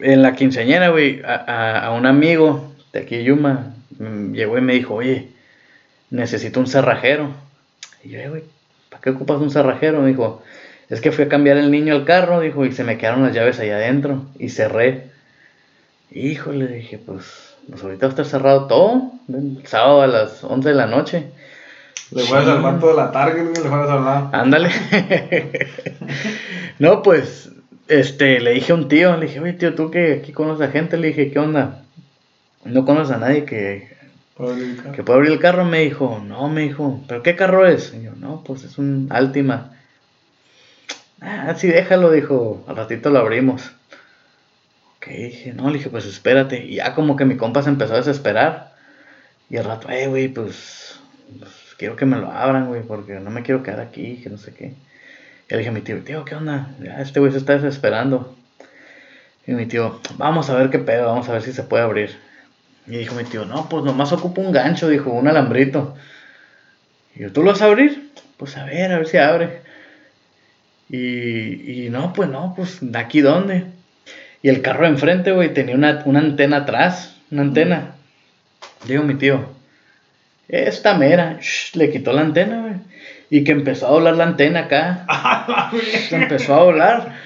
en 0.00 0.22
la 0.22 0.34
quinceañera, 0.34 0.88
güey, 0.90 1.22
a, 1.24 1.86
a- 1.86 1.92
un 1.92 2.06
amigo 2.06 2.72
de 2.92 3.00
aquí, 3.00 3.22
Yuma, 3.22 3.74
mm, 3.98 4.32
llegó 4.32 4.58
y 4.58 4.60
me 4.60 4.74
dijo, 4.74 4.94
oye, 4.94 5.28
necesito 6.10 6.60
un 6.60 6.66
cerrajero. 6.66 7.30
Y 8.04 8.10
yo, 8.10 8.20
"Eh, 8.20 8.28
güey, 8.30 8.44
¿para 8.90 9.02
qué 9.02 9.10
ocupas 9.10 9.40
un 9.40 9.50
cerrajero? 9.50 10.02
Me 10.02 10.08
dijo, 10.10 10.42
es 10.90 11.00
que 11.00 11.12
fui 11.12 11.24
a 11.24 11.28
cambiar 11.28 11.56
el 11.58 11.70
niño 11.70 11.94
al 11.94 12.04
carro, 12.04 12.40
dijo, 12.40 12.66
y 12.66 12.72
se 12.72 12.84
me 12.84 12.98
quedaron 12.98 13.22
las 13.24 13.34
llaves 13.34 13.60
allá 13.60 13.76
adentro 13.76 14.26
y 14.38 14.50
cerré. 14.50 15.04
Híjole, 16.10 16.68
dije, 16.68 16.98
pues, 16.98 17.54
pues 17.68 17.82
ahorita 17.82 18.06
va 18.06 18.10
a 18.10 18.12
estar 18.12 18.26
cerrado 18.26 18.66
todo, 18.66 19.12
el 19.28 19.66
sábado 19.66 20.02
a 20.02 20.06
las 20.06 20.44
11 20.44 20.68
de 20.68 20.74
la 20.74 20.86
noche. 20.86 21.26
Le 22.12 22.22
fueras 22.22 22.48
al 22.48 22.62
vato 22.62 22.88
de 22.88 22.94
la 22.94 23.10
Target, 23.10 23.56
le 23.56 23.68
fueras 23.68 23.90
a 23.90 23.92
hablar. 23.94 24.30
Ándale. 24.32 24.70
no, 26.78 27.02
pues, 27.02 27.50
este, 27.88 28.40
le 28.40 28.52
dije 28.52 28.72
a 28.72 28.76
un 28.76 28.88
tío, 28.88 29.16
le 29.16 29.26
dije, 29.26 29.40
oye, 29.40 29.52
tío, 29.54 29.74
tú 29.74 29.90
que 29.90 30.14
aquí 30.14 30.32
conoces 30.32 30.68
a 30.68 30.70
gente, 30.70 30.96
le 30.96 31.08
dije, 31.08 31.30
¿qué 31.30 31.38
onda? 31.38 31.82
No 32.64 32.84
conoces 32.84 33.14
a 33.14 33.18
nadie 33.18 33.44
que, 33.44 33.88
que 34.94 35.02
pueda 35.02 35.18
abrir 35.18 35.32
el 35.32 35.40
carro. 35.40 35.64
Me 35.64 35.80
dijo, 35.80 36.22
no, 36.24 36.48
me 36.48 36.62
dijo, 36.62 37.00
¿pero 37.08 37.22
qué 37.22 37.36
carro 37.36 37.66
es? 37.66 37.92
Y 37.94 38.04
yo, 38.04 38.12
no, 38.16 38.42
pues 38.44 38.64
es 38.64 38.78
un 38.78 39.08
Altima. 39.10 39.72
Ah, 41.20 41.54
sí, 41.56 41.68
déjalo, 41.68 42.10
dijo, 42.10 42.64
al 42.68 42.76
ratito 42.76 43.10
lo 43.10 43.18
abrimos. 43.18 43.72
Ok, 45.06 45.12
dije, 45.12 45.52
no, 45.52 45.68
le 45.68 45.78
dije, 45.78 45.88
pues 45.88 46.04
espérate. 46.04 46.64
Y 46.64 46.76
ya 46.76 46.94
como 46.94 47.14
que 47.14 47.24
mi 47.24 47.36
compa 47.36 47.62
se 47.62 47.68
empezó 47.68 47.94
a 47.94 47.98
desesperar. 47.98 48.72
Y 49.48 49.56
al 49.56 49.64
rato, 49.64 49.88
eh, 49.88 50.08
güey, 50.08 50.26
pues, 50.28 50.98
pues, 51.38 51.52
quiero 51.78 51.94
que 51.94 52.06
me 52.06 52.16
lo 52.16 52.32
abran, 52.32 52.66
güey, 52.66 52.82
porque 52.82 53.14
no 53.20 53.30
me 53.30 53.42
quiero 53.42 53.62
quedar 53.62 53.80
aquí, 53.80 54.16
que 54.16 54.30
no 54.30 54.36
sé 54.36 54.52
qué. 54.52 54.74
Y 55.48 55.52
le 55.52 55.58
dije 55.58 55.70
a 55.70 55.72
mi 55.72 55.82
tío, 55.82 56.02
tío, 56.02 56.24
¿qué 56.24 56.34
onda? 56.34 56.74
Ya, 56.82 57.00
este 57.00 57.20
güey 57.20 57.30
se 57.30 57.38
está 57.38 57.54
desesperando. 57.54 58.36
Y 59.46 59.52
mi 59.52 59.66
tío, 59.66 60.00
vamos 60.16 60.50
a 60.50 60.56
ver 60.56 60.70
qué 60.70 60.80
pedo, 60.80 61.06
vamos 61.06 61.28
a 61.28 61.34
ver 61.34 61.42
si 61.42 61.52
se 61.52 61.62
puede 61.62 61.84
abrir. 61.84 62.18
Y 62.88 62.96
dijo 62.96 63.14
mi 63.14 63.22
tío, 63.22 63.44
no, 63.44 63.68
pues 63.68 63.84
nomás 63.84 64.12
ocupa 64.12 64.40
un 64.40 64.50
gancho, 64.50 64.88
dijo, 64.88 65.12
un 65.12 65.28
alambrito. 65.28 65.94
Y 67.14 67.20
yo, 67.20 67.32
¿tú 67.32 67.44
lo 67.44 67.52
vas 67.52 67.62
a 67.62 67.66
abrir? 67.66 68.10
Pues 68.38 68.56
a 68.56 68.64
ver, 68.64 68.90
a 68.90 68.98
ver 68.98 69.06
si 69.06 69.18
abre. 69.18 69.60
Y, 70.90 71.84
y 71.86 71.90
no, 71.90 72.12
pues 72.12 72.28
no, 72.28 72.54
pues 72.56 72.78
de 72.80 72.98
aquí 72.98 73.20
dónde. 73.20 73.75
Y 74.42 74.48
el 74.48 74.62
carro 74.62 74.86
enfrente, 74.86 75.32
güey, 75.32 75.52
tenía 75.52 75.74
una, 75.74 76.02
una 76.04 76.20
antena 76.20 76.58
atrás, 76.58 77.16
una 77.30 77.42
antena. 77.42 77.94
Digo 78.86 79.02
mi 79.02 79.14
tío, 79.14 79.48
esta 80.48 80.94
mera, 80.94 81.38
Shh, 81.40 81.74
le 81.76 81.90
quitó 81.90 82.12
la 82.12 82.20
antena, 82.22 82.60
güey. 82.60 82.74
Y 83.28 83.42
que 83.42 83.52
empezó 83.52 83.88
a 83.88 83.90
doblar 83.90 84.16
la 84.16 84.24
antena 84.24 84.60
acá. 84.60 85.04
Se 86.08 86.16
empezó 86.16 86.54
a 86.54 86.62
volar. 86.62 87.16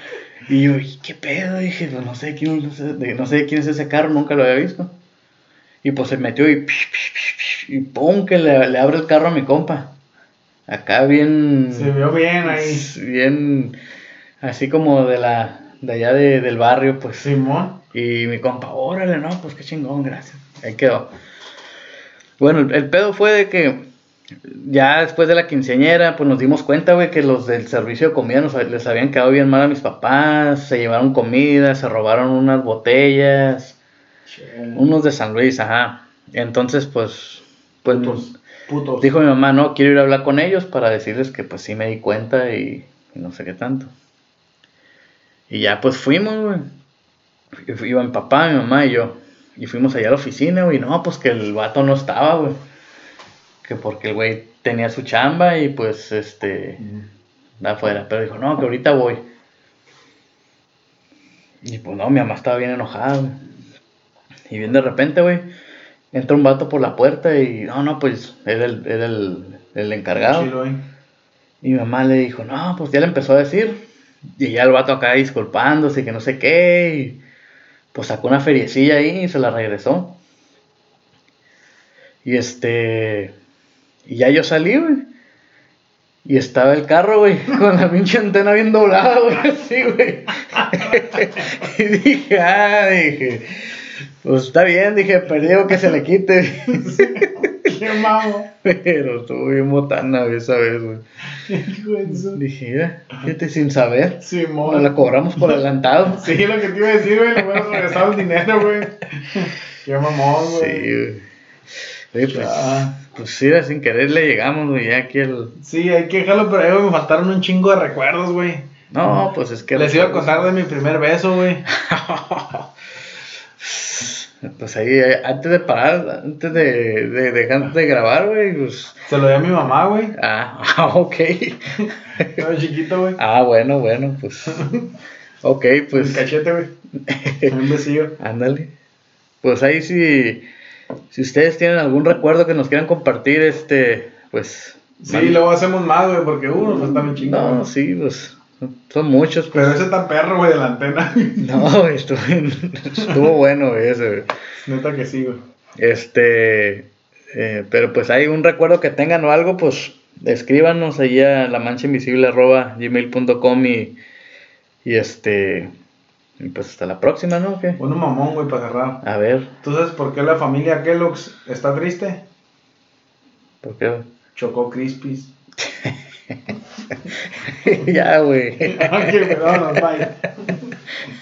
Y 0.49 0.63
yo, 0.63 0.79
¿y 0.79 0.99
qué 1.03 1.15
pedo? 1.15 1.59
Dije, 1.59 1.89
pues 1.89 2.05
no 2.05 2.15
sé, 2.15 2.35
quién, 2.35 2.63
no, 2.63 2.73
sé, 2.73 2.85
no 3.15 3.27
sé 3.27 3.47
quién 3.47 3.61
es 3.61 3.67
ese 3.67 3.89
carro, 3.89 4.09
nunca 4.09 4.35
lo 4.35 4.43
había 4.43 4.55
visto. 4.55 4.91
Y 5.83 5.93
pues 5.93 6.09
se 6.09 6.17
metió 6.17 6.51
y, 6.51 6.67
y 7.69 7.81
pum, 7.81 8.27
que 8.27 8.39
le, 8.39 8.69
le 8.69 8.79
abre 8.79 8.97
el 8.99 9.07
carro 9.07 9.29
a 9.29 9.31
mi 9.31 9.43
compa. 9.43 9.93
Acá 10.67 11.05
bien, 11.05 11.71
Se 11.73 11.91
vio 11.91 12.13
bien 12.13 12.49
ahí. 12.49 12.81
bien, 13.03 13.77
así 14.41 14.69
como 14.69 15.05
de 15.05 15.19
la, 15.19 15.61
de 15.81 15.93
allá 15.93 16.13
de- 16.13 16.41
del 16.41 16.59
barrio, 16.59 16.99
pues. 16.99 17.17
Simón. 17.17 17.81
Y 17.95 18.27
mi 18.27 18.39
compa, 18.39 18.69
órale, 18.73 19.17
no, 19.19 19.29
pues 19.43 19.55
qué 19.55 19.65
chingón, 19.65 20.03
gracias. 20.03 20.37
Ahí 20.63 20.75
quedó. 20.75 21.11
Bueno, 22.39 22.61
el, 22.61 22.75
el 22.75 22.89
pedo 22.89 23.13
fue 23.13 23.33
de 23.33 23.49
que 23.49 23.91
ya 24.67 25.01
después 25.01 25.27
de 25.29 25.35
la 25.35 25.47
quinceañera, 25.49 26.17
pues 26.17 26.29
nos 26.29 26.39
dimos 26.39 26.63
cuenta, 26.63 26.95
güey, 26.95 27.11
que 27.11 27.23
los 27.23 27.47
del 27.47 27.67
servicio 27.67 28.09
de 28.09 28.15
comida 28.15 28.41
nos, 28.41 28.55
les 28.55 28.87
habían 28.87 29.11
quedado 29.11 29.31
bien 29.31 29.49
mal 29.51 29.63
a 29.63 29.69
mis 29.69 29.81
papás, 29.81 30.69
se 30.69 30.79
llevaron 30.79 31.13
comida, 31.13 31.75
se 31.75 31.89
robaron 31.89 32.31
unas 32.31 32.63
botellas, 32.63 33.77
unos 34.77 35.03
de 35.03 35.11
San 35.13 35.33
Luis, 35.35 35.59
ajá. 35.59 36.07
Entonces, 36.33 36.87
pues, 36.87 37.43
pues 37.83 37.97
Putos. 37.99 38.33
Putos. 38.69 39.01
dijo 39.01 39.19
mi 39.19 39.27
mamá, 39.27 39.53
no, 39.53 39.75
quiero 39.75 39.91
ir 39.93 39.99
a 39.99 40.03
hablar 40.03 40.23
con 40.23 40.39
ellos 40.39 40.65
para 40.65 40.91
decirles 40.91 41.33
que 41.33 41.43
pues 41.43 41.63
sí 41.63 41.75
me 41.75 41.89
di 41.89 41.99
cuenta 41.99 42.55
y, 42.55 42.85
y 43.17 43.19
no 43.19 43.33
sé 43.33 43.45
qué 43.45 43.53
tanto. 43.53 43.87
Y 45.51 45.61
ya 45.61 45.81
pues 45.81 45.97
fuimos, 45.97 46.37
güey. 46.37 47.89
Iba 47.91 48.05
mi 48.05 48.13
papá, 48.13 48.49
mi 48.49 48.57
mamá 48.57 48.87
y 48.87 48.93
yo. 48.93 49.17
Y 49.57 49.67
fuimos 49.67 49.95
allá 49.95 50.07
a 50.07 50.11
la 50.11 50.17
oficina, 50.17 50.65
güey. 50.65 50.79
No, 50.79 51.03
pues 51.03 51.19
que 51.19 51.31
el 51.31 51.53
vato 51.53 51.83
no 51.83 51.95
estaba, 51.95 52.37
güey. 52.37 52.53
Que 53.67 53.75
porque 53.75 54.11
el 54.11 54.15
güey 54.15 54.45
tenía 54.63 54.89
su 54.89 55.03
chamba 55.03 55.59
y 55.59 55.69
pues 55.69 56.13
este 56.13 56.79
afuera. 57.65 58.07
Pero 58.09 58.23
dijo, 58.23 58.39
no, 58.39 58.57
que 58.59 58.65
ahorita 58.65 58.93
voy. 58.93 59.19
Y 61.63 61.79
pues 61.79 61.97
no, 61.97 62.09
mi 62.09 62.21
mamá 62.21 62.35
estaba 62.35 62.57
bien 62.57 62.71
enojada, 62.71 63.19
güey. 63.19 63.33
Y 64.51 64.59
bien 64.59 64.73
de 64.73 64.81
repente, 64.81 65.21
güey, 65.21 65.41
entra 66.13 66.37
un 66.37 66.43
vato 66.43 66.69
por 66.69 66.81
la 66.81 66.97
puerta 66.97 67.39
y 67.39 67.65
no, 67.65 67.83
no, 67.83 67.99
pues 67.99 68.35
era 68.47 68.65
el, 68.65 68.87
era 68.87 69.07
el, 69.07 69.59
el 69.75 69.93
encargado. 69.93 70.45
Chilo, 70.45 70.65
eh. 70.65 70.75
Y 71.63 71.73
mi 71.73 71.79
mamá 71.79 72.05
le 72.05 72.15
dijo, 72.15 72.45
no, 72.45 72.75
pues 72.79 72.91
ya 72.91 73.01
le 73.01 73.07
empezó 73.07 73.35
a 73.35 73.39
decir. 73.39 73.90
Y 74.39 74.53
ya 74.53 74.65
el 74.65 74.73
vato 74.73 74.93
acá 74.93 75.15
disculpándose, 75.15 76.05
que 76.05 76.13
no 76.13 76.21
sé 76.21 76.39
qué. 76.39 77.17
Pues 77.93 78.09
sacó 78.09 78.29
una 78.29 78.41
feriecilla 78.41 78.97
ahí 78.97 79.25
y 79.25 79.29
se 79.29 79.39
la 79.39 79.51
regresó. 79.51 80.17
Y 82.25 82.37
este. 82.37 83.35
Y 84.07 84.17
ya 84.17 84.29
yo 84.29 84.45
salí, 84.45 84.77
güey. 84.77 85.11
Y 86.25 86.37
estaba 86.37 86.75
el 86.75 86.87
carro, 86.87 87.21
güey, 87.21 87.39
con 87.59 87.77
la 87.77 87.91
pinche 87.91 88.19
antena 88.19 88.53
bien 88.53 88.73
doblada, 88.73 89.19
güey, 89.21 89.37
así, 89.37 89.83
güey. 89.83 90.25
y 91.79 91.85
dije, 91.85 92.39
ah, 92.39 92.89
dije, 92.89 93.47
pues 94.23 94.45
está 94.45 94.65
bien, 94.65 94.95
dije, 94.95 95.21
perdido 95.21 95.67
que 95.67 95.79
se 95.79 95.91
le 95.91 96.03
quite. 96.03 96.63
Qué 97.93 97.93
mamo. 98.01 98.47
Pero 98.63 99.21
estuvo 99.21 99.47
bien 99.49 99.71
botana 99.71 100.25
güey, 100.25 100.37
esa 100.37 100.57
vez, 100.57 100.83
güey. 100.83 100.99
Dije, 102.39 102.71
mira, 102.71 103.03
fíjate 103.25 103.49
sin 103.49 103.71
saber. 103.71 104.17
Nos 104.17 104.25
Simón. 104.27 104.83
la 104.83 104.93
cobramos 104.95 105.35
por 105.35 105.53
adelantado. 105.53 106.17
Sí, 106.25 106.35
lo 106.47 106.61
que 106.61 106.69
te 106.69 106.77
iba 106.79 106.89
a 106.89 106.97
decir, 106.97 107.17
güey. 107.19 107.35
Le 107.35 107.43
hubieras 107.45 107.67
regresado 107.69 108.13
el 108.13 108.19
dinero, 108.19 108.61
güey. 108.61 108.81
Qué 109.85 109.95
mamón, 109.95 110.45
Sí, 110.47 110.59
güey. 110.61 110.81
güey. 110.91 111.21
Oye, 112.13 112.29
pues, 112.35 112.47
Ah. 112.49 112.99
pues 113.17 113.31
sí, 113.31 113.51
sin 113.67 113.81
querer 113.81 114.11
le 114.11 114.27
llegamos, 114.27 114.69
güey, 114.69 114.89
ya 114.89 114.99
aquí 114.99 115.19
el... 115.21 115.49
Sí, 115.63 115.89
hay 115.89 116.09
que 116.09 116.19
dejarlo, 116.19 116.51
pero 116.51 116.63
ahí, 116.65 116.73
güey, 116.73 116.85
me 116.85 116.91
faltaron 116.91 117.31
un 117.31 117.41
chingo 117.41 117.71
de 117.71 117.77
recuerdos, 117.81 118.33
güey. 118.33 118.57
No, 118.91 119.31
pues 119.35 119.53
es 119.53 119.63
que... 119.63 119.79
Les 119.79 119.95
iba 119.95 120.05
a 120.07 120.11
contar 120.13 120.43
de 120.43 120.51
mi 120.53 120.65
primer 120.65 120.99
beso, 120.99 121.37
güey. 121.37 121.59
Pues 124.59 124.75
ahí, 124.77 124.89
eh, 124.89 125.21
antes 125.23 125.51
de 125.51 125.61
parar, 125.61 126.23
antes 126.25 126.53
de, 126.53 127.09
de 127.09 127.33
dejar 127.33 127.73
de 127.75 127.87
grabar, 127.87 128.29
güey, 128.29 128.57
pues... 128.57 128.95
Se 129.09 129.19
lo 129.19 129.29
di 129.29 129.35
a 129.35 129.39
mi 129.39 129.49
mamá, 129.49 129.87
güey. 129.87 130.09
Ah, 130.23 130.63
ah, 130.77 130.87
ok. 130.95 131.15
Estaba 132.19 132.57
chiquito, 132.57 133.03
güey. 133.03 133.17
Ah, 133.19 133.43
bueno, 133.43 133.81
bueno, 133.81 134.17
pues... 134.19 134.51
Ok, 135.43 135.61
Pues 135.63 135.85
pues... 135.91 136.13
cachete, 136.13 136.53
güey. 136.53 136.67
Un 137.53 137.69
besillo. 137.69 138.13
Ándale. 138.21 138.69
Pues 139.43 139.63
ahí 139.63 139.83
si, 139.83 140.43
si 141.11 141.21
ustedes 141.21 141.59
tienen 141.59 141.79
algún 141.79 142.07
recuerdo 142.07 142.47
que 142.47 142.55
nos 142.55 142.69
quieran 142.69 142.87
compartir, 142.87 143.43
este, 143.43 144.11
pues... 144.31 144.77
Sí, 145.03 145.21
luego 145.29 145.51
hacemos 145.51 145.85
más, 145.85 146.09
güey, 146.09 146.25
porque 146.25 146.49
uno 146.49 146.77
nos 146.77 146.81
falta 146.81 147.01
un 147.01 147.15
chingo. 147.15 147.39
No, 147.39 147.65
sí, 147.65 147.95
pues 147.95 148.37
son 148.91 149.07
muchos. 149.07 149.49
pues. 149.49 149.67
Pero 149.67 149.77
ese 149.77 149.91
tan 149.91 150.09
perro, 150.09 150.39
güey, 150.39 150.53
de 150.53 150.59
la 150.59 150.67
antena. 150.67 151.15
No, 151.37 151.87
estuvo, 151.89 152.19
estuvo 152.85 153.33
bueno 153.33 153.71
güey, 153.71 153.89
ese. 153.89 154.09
güey. 154.09 154.23
Neta 154.67 154.95
que 154.95 155.07
sí, 155.07 155.25
güey. 155.25 155.37
Este, 155.79 156.91
eh, 157.35 157.65
pero 157.71 157.93
pues 157.93 158.11
hay 158.11 158.27
un 158.27 158.43
recuerdo 158.43 158.81
que 158.81 158.91
tengan 158.91 159.25
o 159.25 159.31
algo, 159.31 159.57
pues 159.57 159.93
escríbanos 160.25 161.01
ahí 161.01 161.21
a 161.21 161.49
la 161.49 161.59
mancha 161.59 161.87
invisible 161.87 162.31
gmail.com 162.31 163.67
y, 163.67 163.97
y 164.85 164.95
este, 164.97 165.71
y 166.39 166.49
pues 166.49 166.69
hasta 166.71 166.87
la 166.87 167.01
próxima, 167.01 167.39
¿no? 167.39 167.61
¿Qué? 167.61 167.75
Uno 167.79 167.97
mamón, 167.97 168.35
güey, 168.35 168.49
para 168.49 168.69
cerrar. 168.69 169.01
A 169.05 169.17
ver, 169.17 169.47
¿Tú 169.63 169.73
sabes 169.73 169.93
por 169.93 170.15
qué 170.15 170.23
la 170.23 170.37
familia 170.37 170.83
Kellogg's 170.83 171.35
está 171.47 171.75
triste? 171.75 172.21
¿por 173.61 173.77
qué? 173.77 173.93
Chocó 174.37 174.71
Crispies. 174.71 175.29
ya, 177.87 178.21
güey. 178.21 178.55
ok, 178.77 179.13
perdón, 179.29 179.75
bye. 179.75 180.09